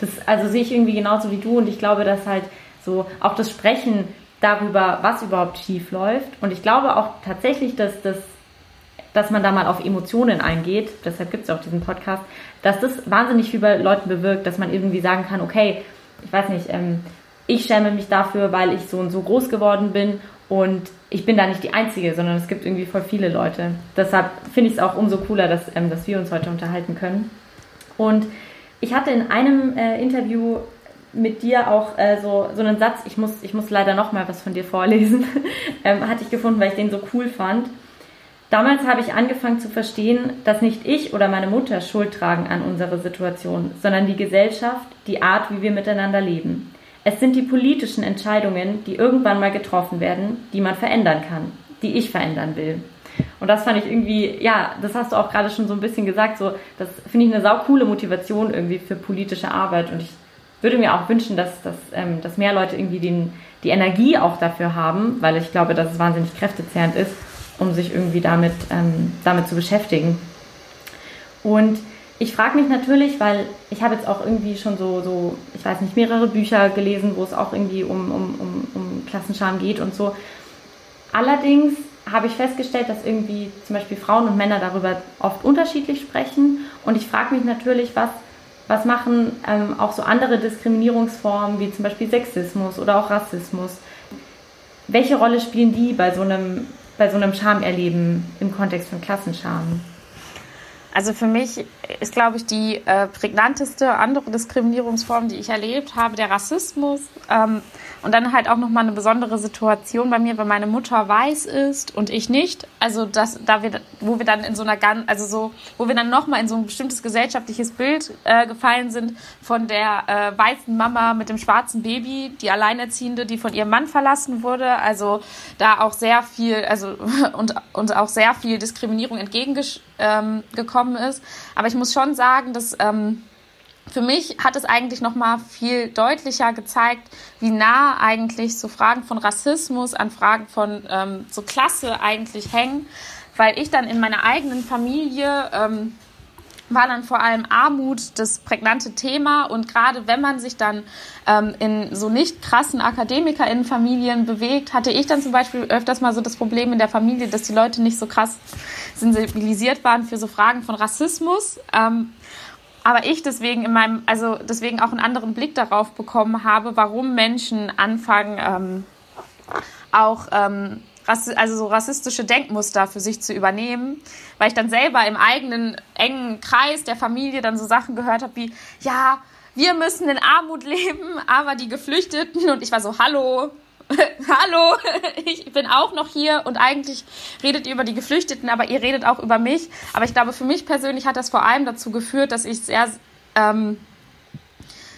Das, 0.00 0.10
also 0.26 0.48
sehe 0.48 0.62
ich 0.62 0.72
irgendwie 0.72 0.94
genauso 0.94 1.30
wie 1.30 1.36
du 1.36 1.58
und 1.58 1.68
ich 1.68 1.78
glaube, 1.78 2.04
dass 2.04 2.26
halt 2.26 2.44
so 2.84 3.06
auch 3.20 3.34
das 3.34 3.50
Sprechen 3.50 4.08
darüber, 4.40 5.00
was 5.02 5.22
überhaupt 5.22 5.58
schief 5.58 5.90
läuft. 5.90 6.28
Und 6.40 6.52
ich 6.52 6.62
glaube 6.62 6.96
auch 6.96 7.10
tatsächlich, 7.24 7.76
dass, 7.76 8.00
das, 8.02 8.16
dass 9.12 9.30
man 9.30 9.42
da 9.42 9.52
mal 9.52 9.66
auf 9.66 9.84
Emotionen 9.84 10.40
eingeht, 10.40 10.90
deshalb 11.04 11.30
gibt 11.30 11.44
es 11.44 11.50
auch 11.50 11.60
diesen 11.60 11.82
Podcast, 11.82 12.22
dass 12.62 12.80
das 12.80 13.10
wahnsinnig 13.10 13.50
viel 13.50 13.60
bei 13.60 13.76
Leuten 13.76 14.08
bewirkt, 14.08 14.46
dass 14.46 14.58
man 14.58 14.72
irgendwie 14.72 15.00
sagen 15.00 15.26
kann, 15.28 15.40
okay, 15.40 15.82
ich 16.24 16.32
weiß 16.32 16.48
nicht, 16.48 16.66
ähm, 16.68 17.00
ich 17.46 17.64
schäme 17.64 17.90
mich 17.90 18.08
dafür, 18.08 18.52
weil 18.52 18.72
ich 18.74 18.82
so 18.82 18.98
und 18.98 19.10
so 19.10 19.22
groß 19.22 19.48
geworden 19.48 19.92
bin 19.92 20.20
und 20.48 20.90
ich 21.10 21.26
bin 21.26 21.36
da 21.36 21.46
nicht 21.46 21.62
die 21.62 21.74
Einzige, 21.74 22.14
sondern 22.14 22.36
es 22.36 22.46
gibt 22.46 22.64
irgendwie 22.64 22.86
voll 22.86 23.02
viele 23.02 23.28
Leute. 23.28 23.72
Deshalb 23.96 24.30
finde 24.54 24.70
ich 24.70 24.76
es 24.76 24.82
auch 24.82 24.96
umso 24.96 25.18
cooler, 25.18 25.48
dass, 25.48 25.74
ähm, 25.74 25.90
dass 25.90 26.06
wir 26.06 26.18
uns 26.18 26.30
heute 26.30 26.48
unterhalten 26.50 26.94
können. 26.94 27.30
Und 27.98 28.26
ich 28.80 28.94
hatte 28.94 29.10
in 29.10 29.30
einem 29.30 29.76
äh, 29.76 30.00
Interview 30.00 30.58
mit 31.12 31.42
dir 31.42 31.70
auch 31.70 31.98
äh, 31.98 32.18
so, 32.22 32.50
so 32.54 32.62
einen 32.62 32.78
Satz, 32.78 33.00
ich 33.04 33.18
muss, 33.18 33.42
ich 33.42 33.52
muss 33.52 33.68
leider 33.70 33.94
noch 33.94 34.12
mal 34.12 34.28
was 34.28 34.40
von 34.40 34.54
dir 34.54 34.64
vorlesen, 34.64 35.24
ähm, 35.84 36.08
hatte 36.08 36.22
ich 36.22 36.30
gefunden, 36.30 36.60
weil 36.60 36.68
ich 36.68 36.76
den 36.76 36.90
so 36.90 37.00
cool 37.12 37.28
fand. 37.28 37.68
Damals 38.48 38.86
habe 38.86 39.00
ich 39.00 39.12
angefangen 39.12 39.60
zu 39.60 39.68
verstehen, 39.68 40.32
dass 40.44 40.62
nicht 40.62 40.84
ich 40.84 41.12
oder 41.12 41.28
meine 41.28 41.46
Mutter 41.46 41.80
Schuld 41.80 42.14
tragen 42.14 42.48
an 42.48 42.62
unserer 42.62 42.98
Situation, 42.98 43.72
sondern 43.80 44.06
die 44.06 44.16
Gesellschaft, 44.16 44.86
die 45.06 45.22
Art, 45.22 45.50
wie 45.50 45.62
wir 45.62 45.70
miteinander 45.70 46.20
leben. 46.20 46.69
Es 47.04 47.18
sind 47.20 47.34
die 47.34 47.42
politischen 47.42 48.04
Entscheidungen, 48.04 48.84
die 48.84 48.96
irgendwann 48.96 49.40
mal 49.40 49.50
getroffen 49.50 50.00
werden, 50.00 50.48
die 50.52 50.60
man 50.60 50.74
verändern 50.74 51.22
kann, 51.28 51.52
die 51.82 51.94
ich 51.96 52.10
verändern 52.10 52.56
will. 52.56 52.82
Und 53.40 53.48
das 53.48 53.64
fand 53.64 53.78
ich 53.78 53.90
irgendwie, 53.90 54.36
ja, 54.42 54.72
das 54.82 54.94
hast 54.94 55.12
du 55.12 55.16
auch 55.16 55.30
gerade 55.30 55.50
schon 55.50 55.66
so 55.66 55.74
ein 55.74 55.80
bisschen 55.80 56.06
gesagt, 56.06 56.38
so, 56.38 56.52
das 56.78 56.88
finde 57.10 57.26
ich 57.26 57.34
eine 57.34 57.42
saukoole 57.42 57.84
Motivation 57.84 58.52
irgendwie 58.52 58.78
für 58.78 58.96
politische 58.96 59.50
Arbeit. 59.50 59.90
Und 59.90 60.00
ich 60.02 60.10
würde 60.60 60.78
mir 60.78 60.94
auch 60.94 61.08
wünschen, 61.08 61.36
dass, 61.36 61.62
dass, 61.62 61.76
ähm, 61.94 62.20
dass 62.20 62.36
mehr 62.36 62.52
Leute 62.52 62.76
irgendwie 62.76 63.00
den, 63.00 63.32
die 63.64 63.70
Energie 63.70 64.18
auch 64.18 64.38
dafür 64.38 64.74
haben, 64.74 65.16
weil 65.20 65.36
ich 65.36 65.50
glaube, 65.52 65.74
dass 65.74 65.92
es 65.92 65.98
wahnsinnig 65.98 66.36
kräftezehrend 66.38 66.96
ist. 66.96 67.12
um 67.60 67.74
sich 67.74 67.94
irgendwie 67.94 68.20
damit, 68.20 68.54
ähm, 68.70 69.12
damit 69.22 69.48
zu 69.48 69.54
beschäftigen. 69.54 70.18
Und 71.44 71.78
ich 72.20 72.34
frage 72.34 72.58
mich 72.58 72.68
natürlich, 72.68 73.18
weil 73.18 73.46
ich 73.70 73.82
habe 73.82 73.94
jetzt 73.94 74.06
auch 74.06 74.20
irgendwie 74.22 74.54
schon 74.54 74.76
so, 74.76 75.00
so, 75.00 75.38
ich 75.54 75.64
weiß 75.64 75.80
nicht, 75.80 75.96
mehrere 75.96 76.26
Bücher 76.26 76.68
gelesen, 76.68 77.12
wo 77.16 77.24
es 77.24 77.32
auch 77.32 77.54
irgendwie 77.54 77.82
um, 77.82 78.12
um, 78.12 78.34
um, 78.38 78.68
um 78.74 79.06
Klassenscham 79.06 79.58
geht 79.58 79.80
und 79.80 79.94
so. 79.94 80.14
Allerdings 81.12 81.78
habe 82.10 82.26
ich 82.26 82.34
festgestellt, 82.34 82.90
dass 82.90 83.06
irgendwie 83.06 83.50
zum 83.66 83.74
Beispiel 83.74 83.96
Frauen 83.96 84.28
und 84.28 84.36
Männer 84.36 84.58
darüber 84.58 85.00
oft 85.18 85.46
unterschiedlich 85.46 86.02
sprechen. 86.02 86.66
Und 86.84 86.94
ich 86.96 87.06
frage 87.06 87.34
mich 87.34 87.44
natürlich, 87.44 87.96
was, 87.96 88.10
was 88.68 88.84
machen 88.84 89.32
ähm, 89.48 89.80
auch 89.80 89.92
so 89.92 90.02
andere 90.02 90.36
Diskriminierungsformen 90.36 91.58
wie 91.58 91.72
zum 91.72 91.84
Beispiel 91.84 92.10
Sexismus 92.10 92.78
oder 92.78 92.98
auch 92.98 93.08
Rassismus? 93.08 93.78
Welche 94.88 95.16
Rolle 95.16 95.40
spielen 95.40 95.72
die 95.72 95.94
bei 95.94 96.10
so 96.14 96.20
einem, 96.20 96.66
bei 96.98 97.08
so 97.08 97.16
einem 97.16 97.32
Schamerleben 97.32 98.26
im 98.40 98.54
Kontext 98.54 98.90
von 98.90 99.00
Klassenscham? 99.00 99.80
Also 100.92 101.12
für 101.12 101.26
mich 101.26 101.64
ist, 102.00 102.12
glaube 102.12 102.36
ich, 102.36 102.46
die 102.46 102.82
äh, 102.84 103.06
prägnanteste 103.06 103.94
andere 103.94 104.30
Diskriminierungsform, 104.30 105.28
die 105.28 105.36
ich 105.36 105.48
erlebt 105.48 105.94
habe, 105.94 106.16
der 106.16 106.30
Rassismus. 106.30 107.00
Ähm, 107.28 107.62
und 108.02 108.12
dann 108.12 108.32
halt 108.32 108.48
auch 108.48 108.56
nochmal 108.56 108.84
eine 108.84 108.92
besondere 108.92 109.38
Situation 109.38 110.10
bei 110.10 110.18
mir, 110.18 110.38
weil 110.38 110.46
meine 110.46 110.66
Mutter 110.66 111.08
weiß 111.08 111.46
ist 111.46 111.94
und 111.96 112.10
ich 112.10 112.28
nicht. 112.28 112.66
Also 112.78 113.04
das, 113.04 113.38
da 113.44 113.62
wir, 113.62 113.80
wo 114.00 114.18
wir 114.18 114.26
dann 114.26 114.42
in 114.44 114.54
so 114.54 114.62
einer 114.62 114.76
ganz, 114.76 115.04
also 115.06 115.26
so, 115.26 115.52
wo 115.76 115.88
wir 115.88 115.94
dann 115.94 116.10
nochmal 116.10 116.40
in 116.40 116.48
so 116.48 116.56
ein 116.56 116.66
bestimmtes 116.66 117.02
gesellschaftliches 117.02 117.72
Bild 117.72 118.12
äh, 118.24 118.46
gefallen 118.46 118.90
sind 118.90 119.16
von 119.42 119.66
der 119.66 120.04
äh, 120.06 120.38
weißen 120.38 120.76
Mama 120.76 121.14
mit 121.14 121.28
dem 121.28 121.38
schwarzen 121.38 121.82
Baby, 121.82 122.32
die 122.40 122.50
Alleinerziehende, 122.50 123.26
die 123.26 123.38
von 123.38 123.52
ihrem 123.52 123.68
Mann 123.68 123.86
verlassen 123.86 124.42
wurde. 124.42 124.76
Also 124.76 125.20
da 125.58 125.80
auch 125.80 125.92
sehr 125.92 126.22
viel, 126.22 126.64
also 126.64 126.96
und, 127.32 127.54
und 127.72 127.96
auch 127.96 128.08
sehr 128.08 128.34
viel 128.34 128.58
Diskriminierung 128.58 129.18
entgegengekommen 129.18 130.96
ähm, 130.96 131.08
ist. 131.08 131.22
Aber 131.54 131.68
ich 131.68 131.74
muss 131.74 131.92
schon 131.92 132.14
sagen, 132.14 132.52
dass 132.52 132.76
ähm, 132.78 133.22
für 133.92 134.02
mich 134.02 134.36
hat 134.42 134.56
es 134.56 134.64
eigentlich 134.64 135.00
noch 135.00 135.14
mal 135.14 135.38
viel 135.38 135.88
deutlicher 135.88 136.52
gezeigt, 136.52 137.08
wie 137.40 137.50
nah 137.50 137.98
eigentlich 138.00 138.58
so 138.58 138.68
Fragen 138.68 139.02
von 139.02 139.18
Rassismus 139.18 139.94
an 139.94 140.10
Fragen 140.10 140.46
von 140.46 140.84
ähm, 140.88 141.26
so 141.30 141.42
Klasse 141.42 142.00
eigentlich 142.00 142.52
hängen, 142.52 142.86
weil 143.36 143.58
ich 143.58 143.70
dann 143.70 143.84
in 143.84 144.00
meiner 144.00 144.24
eigenen 144.24 144.62
Familie 144.62 145.50
ähm, 145.52 145.94
war 146.70 146.86
dann 146.86 147.02
vor 147.02 147.20
allem 147.20 147.44
Armut 147.48 148.18
das 148.18 148.38
prägnante 148.38 148.94
Thema 148.94 149.44
und 149.44 149.68
gerade 149.68 150.06
wenn 150.06 150.20
man 150.20 150.38
sich 150.38 150.56
dann 150.56 150.84
ähm, 151.26 151.54
in 151.58 151.94
so 151.94 152.08
nicht 152.08 152.42
krassen 152.42 152.80
AkademikerInnenfamilien 152.80 154.24
bewegt, 154.24 154.72
hatte 154.72 154.90
ich 154.90 155.06
dann 155.06 155.20
zum 155.20 155.32
Beispiel 155.32 155.64
öfters 155.64 156.00
mal 156.00 156.14
so 156.14 156.20
das 156.20 156.36
Problem 156.36 156.72
in 156.72 156.78
der 156.78 156.88
Familie, 156.88 157.28
dass 157.28 157.42
die 157.42 157.52
Leute 157.52 157.82
nicht 157.82 157.98
so 157.98 158.06
krass 158.06 158.36
sensibilisiert 158.94 159.82
waren 159.82 160.04
für 160.04 160.16
so 160.16 160.28
Fragen 160.28 160.62
von 160.62 160.76
Rassismus. 160.76 161.58
Ähm, 161.72 162.12
aber 162.84 163.04
ich 163.04 163.22
deswegen 163.22 163.64
in 163.64 163.72
meinem, 163.72 164.02
also 164.06 164.36
deswegen 164.36 164.80
auch 164.80 164.90
einen 164.90 165.00
anderen 165.00 165.34
Blick 165.34 165.54
darauf 165.54 165.92
bekommen 165.92 166.44
habe, 166.44 166.76
warum 166.76 167.14
Menschen 167.14 167.70
anfangen, 167.78 168.38
ähm, 168.40 168.84
auch 169.92 170.28
ähm, 170.32 170.82
also 171.06 171.56
so 171.56 171.66
rassistische 171.66 172.24
Denkmuster 172.24 172.86
für 172.86 173.00
sich 173.00 173.20
zu 173.20 173.32
übernehmen, 173.32 174.00
weil 174.38 174.48
ich 174.48 174.54
dann 174.54 174.70
selber 174.70 175.04
im 175.06 175.16
eigenen 175.16 175.76
engen 175.94 176.40
Kreis 176.40 176.84
der 176.84 176.96
Familie 176.96 177.42
dann 177.42 177.58
so 177.58 177.66
Sachen 177.66 177.96
gehört 177.96 178.22
habe 178.22 178.36
wie, 178.36 178.52
ja, 178.80 179.20
wir 179.54 179.74
müssen 179.74 180.08
in 180.08 180.18
Armut 180.18 180.64
leben, 180.64 181.18
aber 181.26 181.56
die 181.56 181.68
Geflüchteten. 181.68 182.50
Und 182.50 182.62
ich 182.62 182.70
war 182.72 182.80
so, 182.80 182.98
hallo, 182.98 183.50
hallo, 184.28 184.76
ich 185.24 185.52
bin 185.52 185.66
auch 185.66 185.92
noch 185.92 186.08
hier 186.08 186.42
und 186.44 186.56
eigentlich 186.56 187.04
redet 187.42 187.66
ihr 187.66 187.74
über 187.74 187.84
die 187.84 187.94
Geflüchteten, 187.94 188.48
aber 188.48 188.68
ihr 188.70 188.82
redet 188.82 189.04
auch 189.04 189.18
über 189.18 189.38
mich. 189.38 189.68
Aber 189.92 190.04
ich 190.04 190.14
glaube, 190.14 190.32
für 190.32 190.44
mich 190.44 190.66
persönlich 190.66 191.06
hat 191.06 191.16
das 191.16 191.30
vor 191.30 191.44
allem 191.44 191.64
dazu 191.64 191.90
geführt, 191.90 192.32
dass 192.32 192.44
ich 192.44 192.60
sehr, 192.60 192.88
ähm, 193.34 193.78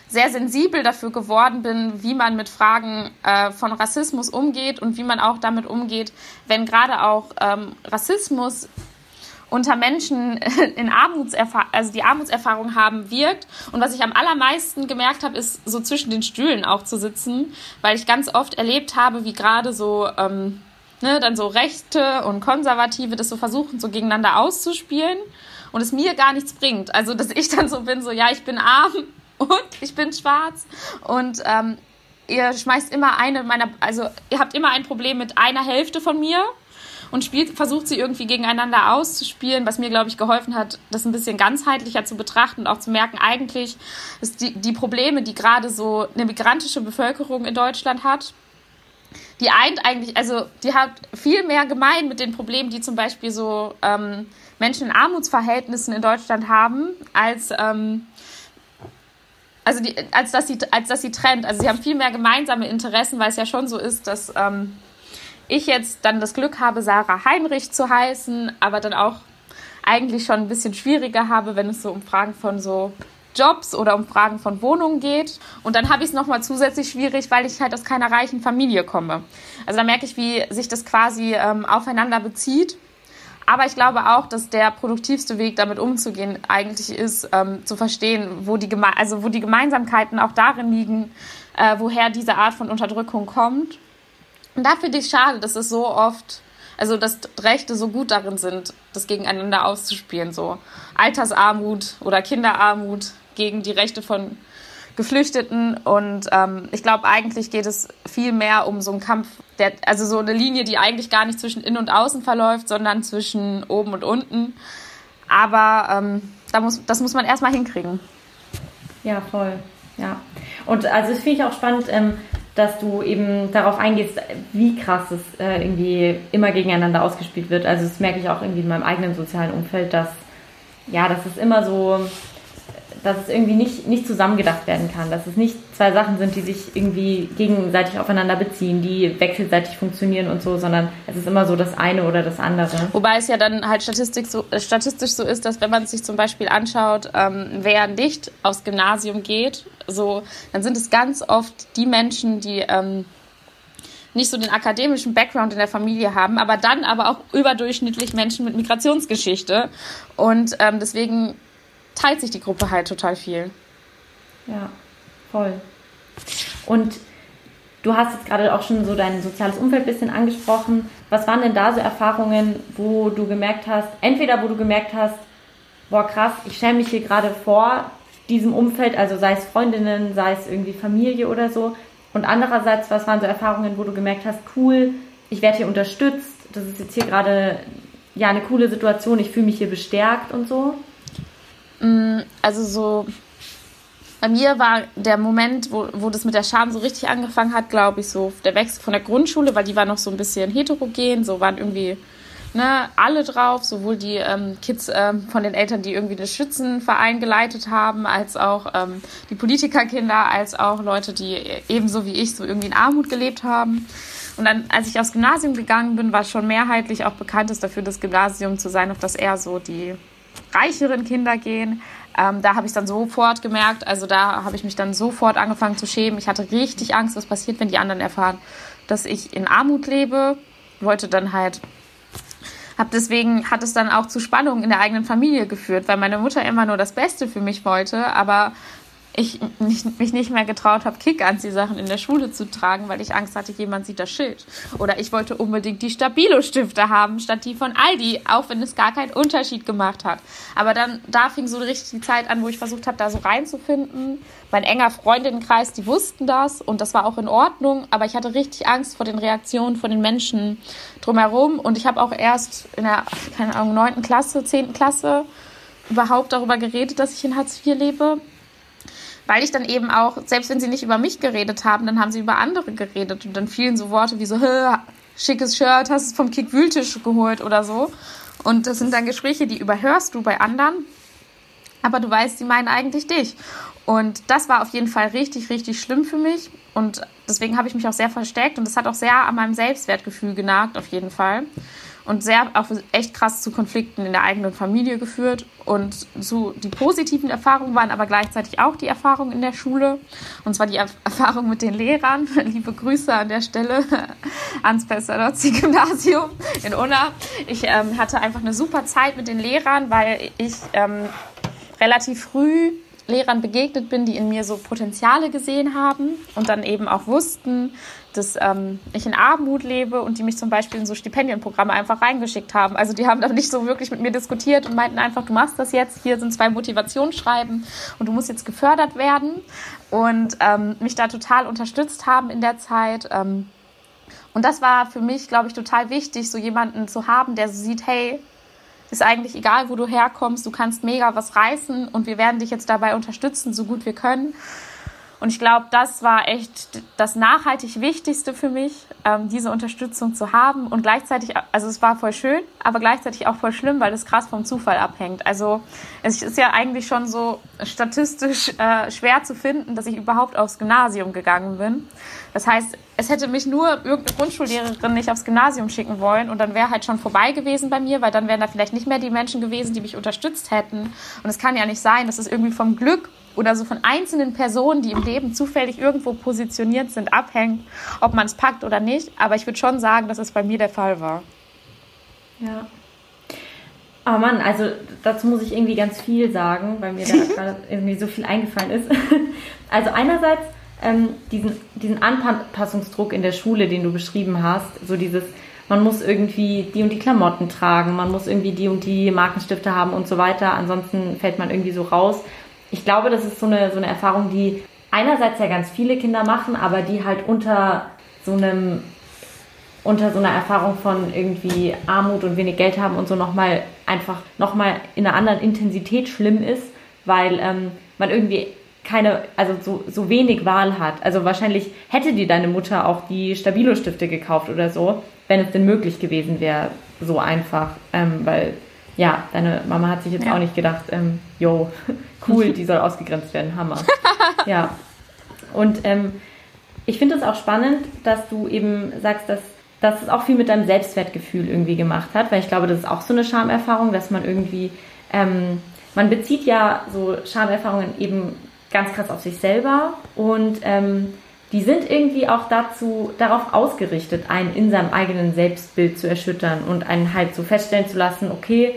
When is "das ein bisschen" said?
40.91-41.37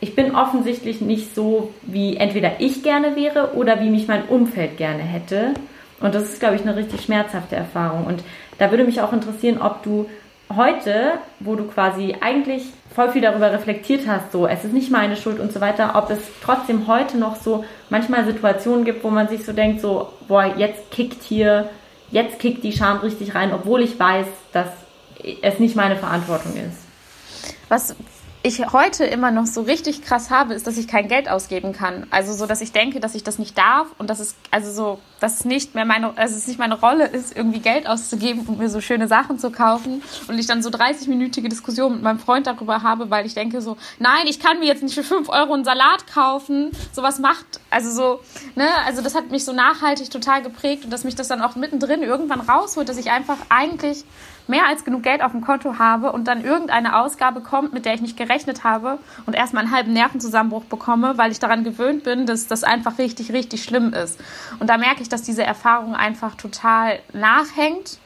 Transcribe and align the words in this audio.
ich 0.00 0.14
bin 0.14 0.34
offensichtlich 0.34 1.00
nicht 1.00 1.34
so, 1.34 1.72
wie 1.82 2.16
entweder 2.16 2.60
ich 2.60 2.82
gerne 2.82 3.16
wäre 3.16 3.54
oder 3.54 3.80
wie 3.80 3.90
mich 3.90 4.06
mein 4.06 4.24
Umfeld 4.26 4.76
gerne 4.76 5.02
hätte. 5.02 5.54
Und 6.00 6.14
das 6.14 6.24
ist, 6.24 6.40
glaube 6.40 6.54
ich, 6.54 6.62
eine 6.62 6.76
richtig 6.76 7.02
schmerzhafte 7.02 7.56
Erfahrung. 7.56 8.06
Und 8.06 8.22
da 8.58 8.70
würde 8.70 8.84
mich 8.84 9.00
auch 9.00 9.12
interessieren, 9.12 9.60
ob 9.60 9.82
du 9.82 10.08
heute, 10.54 11.14
wo 11.40 11.56
du 11.56 11.64
quasi 11.64 12.16
eigentlich 12.20 12.64
voll 12.94 13.10
viel 13.10 13.22
darüber 13.22 13.52
reflektiert 13.52 14.06
hast, 14.06 14.32
so 14.32 14.46
es 14.46 14.64
ist 14.64 14.72
nicht 14.72 14.90
meine 14.90 15.16
Schuld 15.16 15.40
und 15.40 15.52
so 15.52 15.60
weiter, 15.60 15.92
ob 15.94 16.10
es 16.10 16.18
trotzdem 16.42 16.86
heute 16.86 17.18
noch 17.18 17.36
so 17.36 17.64
manchmal 17.90 18.24
Situationen 18.24 18.84
gibt, 18.84 19.04
wo 19.04 19.10
man 19.10 19.28
sich 19.28 19.44
so 19.44 19.52
denkt, 19.52 19.80
so, 19.82 20.08
boah, 20.26 20.54
jetzt 20.56 20.90
kickt 20.90 21.22
hier, 21.22 21.68
jetzt 22.10 22.38
kickt 22.38 22.64
die 22.64 22.72
Scham 22.72 22.98
richtig 22.98 23.34
rein, 23.34 23.52
obwohl 23.52 23.82
ich 23.82 23.98
weiß, 23.98 24.26
dass 24.52 24.68
es 25.42 25.58
nicht 25.58 25.76
meine 25.76 25.96
Verantwortung 25.96 26.52
ist. 26.52 26.78
Was 27.68 27.94
ich 28.48 28.72
heute 28.72 29.04
immer 29.04 29.30
noch 29.30 29.46
so 29.46 29.60
richtig 29.60 30.02
krass 30.02 30.30
habe, 30.30 30.54
ist, 30.54 30.66
dass 30.66 30.78
ich 30.78 30.88
kein 30.88 31.06
Geld 31.06 31.28
ausgeben 31.28 31.72
kann. 31.72 32.06
Also 32.10 32.32
so, 32.32 32.46
dass 32.46 32.60
ich 32.60 32.72
denke, 32.72 32.98
dass 32.98 33.14
ich 33.14 33.22
das 33.22 33.38
nicht 33.38 33.56
darf 33.56 33.88
und 33.98 34.08
dass 34.08 34.20
es 34.20 34.34
also 34.50 34.72
so, 34.72 34.98
dass 35.20 35.40
es 35.40 35.44
nicht 35.44 35.74
mehr 35.74 35.84
meine, 35.84 36.16
also 36.16 36.34
es 36.34 36.46
nicht 36.46 36.58
meine 36.58 36.80
Rolle 36.80 37.06
ist, 37.06 37.36
irgendwie 37.36 37.60
Geld 37.60 37.86
auszugeben 37.86 38.46
und 38.46 38.58
mir 38.58 38.70
so 38.70 38.80
schöne 38.80 39.06
Sachen 39.06 39.38
zu 39.38 39.50
kaufen 39.50 40.02
und 40.28 40.38
ich 40.38 40.46
dann 40.46 40.62
so 40.62 40.70
30-minütige 40.70 41.48
Diskussionen 41.48 41.96
mit 41.96 42.04
meinem 42.04 42.18
Freund 42.18 42.46
darüber 42.46 42.82
habe, 42.82 43.10
weil 43.10 43.26
ich 43.26 43.34
denke 43.34 43.60
so, 43.60 43.76
nein, 43.98 44.26
ich 44.26 44.40
kann 44.40 44.58
mir 44.58 44.66
jetzt 44.66 44.82
nicht 44.82 44.94
für 44.94 45.04
5 45.04 45.28
Euro 45.28 45.52
einen 45.52 45.64
Salat 45.64 46.06
kaufen. 46.12 46.70
Sowas 46.92 47.18
macht, 47.18 47.60
also 47.70 47.90
so, 47.90 48.20
ne, 48.56 48.66
also 48.86 49.02
das 49.02 49.14
hat 49.14 49.30
mich 49.30 49.44
so 49.44 49.52
nachhaltig 49.52 50.10
total 50.10 50.42
geprägt 50.42 50.84
und 50.84 50.90
dass 50.90 51.04
mich 51.04 51.14
das 51.14 51.28
dann 51.28 51.42
auch 51.42 51.54
mittendrin 51.54 52.02
irgendwann 52.02 52.40
rausholt, 52.40 52.88
dass 52.88 52.96
ich 52.96 53.10
einfach 53.10 53.36
eigentlich 53.50 54.04
mehr 54.48 54.66
als 54.66 54.84
genug 54.84 55.02
Geld 55.02 55.22
auf 55.22 55.32
dem 55.32 55.42
Konto 55.42 55.78
habe 55.78 56.12
und 56.12 56.26
dann 56.26 56.42
irgendeine 56.42 56.98
Ausgabe 56.98 57.40
kommt, 57.40 57.72
mit 57.72 57.84
der 57.84 57.94
ich 57.94 58.00
nicht 58.00 58.16
gerechnet 58.16 58.64
habe 58.64 58.98
und 59.26 59.34
erstmal 59.34 59.64
einen 59.64 59.72
halben 59.72 59.92
Nervenzusammenbruch 59.92 60.64
bekomme, 60.64 61.18
weil 61.18 61.30
ich 61.30 61.38
daran 61.38 61.64
gewöhnt 61.64 62.04
bin, 62.04 62.26
dass 62.26 62.46
das 62.46 62.64
einfach 62.64 62.98
richtig, 62.98 63.32
richtig 63.32 63.62
schlimm 63.62 63.92
ist. 63.92 64.18
Und 64.58 64.68
da 64.68 64.78
merke 64.78 65.02
ich, 65.02 65.08
dass 65.08 65.22
diese 65.22 65.44
Erfahrung 65.44 65.94
einfach 65.94 66.34
total 66.34 66.98
nachhängt 67.12 67.98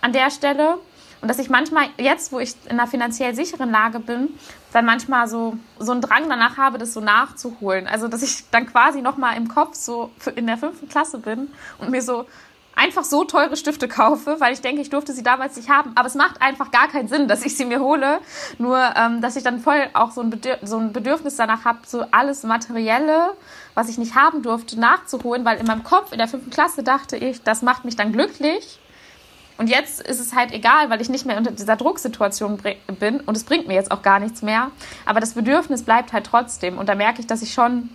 an 0.00 0.12
der 0.12 0.30
Stelle. 0.30 0.78
Und 1.20 1.28
dass 1.28 1.38
ich 1.38 1.48
manchmal, 1.48 1.86
jetzt, 1.96 2.32
wo 2.32 2.38
ich 2.38 2.54
in 2.66 2.72
einer 2.72 2.86
finanziell 2.86 3.34
sicheren 3.34 3.70
Lage 3.70 3.98
bin, 3.98 4.28
dann 4.74 4.84
manchmal 4.84 5.26
so, 5.26 5.56
so 5.78 5.92
einen 5.92 6.02
Drang 6.02 6.28
danach 6.28 6.58
habe, 6.58 6.76
das 6.76 6.92
so 6.92 7.00
nachzuholen. 7.00 7.86
Also, 7.86 8.08
dass 8.08 8.22
ich 8.22 8.50
dann 8.50 8.66
quasi 8.66 9.00
nochmal 9.00 9.36
im 9.38 9.48
Kopf 9.48 9.74
so 9.74 10.10
in 10.34 10.46
der 10.46 10.58
fünften 10.58 10.86
Klasse 10.88 11.18
bin 11.18 11.48
und 11.78 11.90
mir 11.90 12.02
so 12.02 12.26
einfach 12.76 13.04
so 13.04 13.24
teure 13.24 13.56
Stifte 13.56 13.88
kaufe, 13.88 14.36
weil 14.40 14.52
ich 14.52 14.60
denke, 14.60 14.80
ich 14.80 14.90
durfte 14.90 15.12
sie 15.12 15.22
damals 15.22 15.56
nicht 15.56 15.68
haben. 15.68 15.92
Aber 15.94 16.06
es 16.06 16.14
macht 16.14 16.42
einfach 16.42 16.70
gar 16.70 16.88
keinen 16.88 17.08
Sinn, 17.08 17.28
dass 17.28 17.44
ich 17.44 17.56
sie 17.56 17.64
mir 17.64 17.80
hole. 17.80 18.20
Nur, 18.58 18.78
ähm, 18.96 19.20
dass 19.20 19.36
ich 19.36 19.42
dann 19.42 19.60
voll 19.60 19.88
auch 19.94 20.10
so 20.10 20.20
ein, 20.20 20.30
Bedürf 20.30 20.58
so 20.62 20.78
ein 20.78 20.92
Bedürfnis 20.92 21.36
danach 21.36 21.64
habe, 21.64 21.80
so 21.86 22.04
alles 22.10 22.42
Materielle, 22.42 23.32
was 23.74 23.88
ich 23.88 23.98
nicht 23.98 24.14
haben 24.14 24.42
durfte, 24.42 24.78
nachzuholen, 24.78 25.44
weil 25.44 25.58
in 25.58 25.66
meinem 25.66 25.84
Kopf 25.84 26.12
in 26.12 26.18
der 26.18 26.28
fünften 26.28 26.50
Klasse 26.50 26.82
dachte 26.82 27.16
ich, 27.16 27.42
das 27.42 27.62
macht 27.62 27.84
mich 27.84 27.96
dann 27.96 28.12
glücklich. 28.12 28.78
Und 29.56 29.68
jetzt 29.68 30.00
ist 30.00 30.18
es 30.18 30.34
halt 30.34 30.52
egal, 30.52 30.90
weil 30.90 31.00
ich 31.00 31.08
nicht 31.08 31.26
mehr 31.26 31.36
unter 31.36 31.52
dieser 31.52 31.76
Drucksituation 31.76 32.60
bin 32.98 33.20
und 33.20 33.36
es 33.36 33.44
bringt 33.44 33.68
mir 33.68 33.74
jetzt 33.74 33.92
auch 33.92 34.02
gar 34.02 34.18
nichts 34.18 34.42
mehr. 34.42 34.72
Aber 35.06 35.20
das 35.20 35.34
Bedürfnis 35.34 35.84
bleibt 35.84 36.12
halt 36.12 36.26
trotzdem. 36.26 36.76
Und 36.76 36.88
da 36.88 36.96
merke 36.96 37.20
ich, 37.20 37.28
dass 37.28 37.40
ich 37.40 37.54
schon 37.54 37.90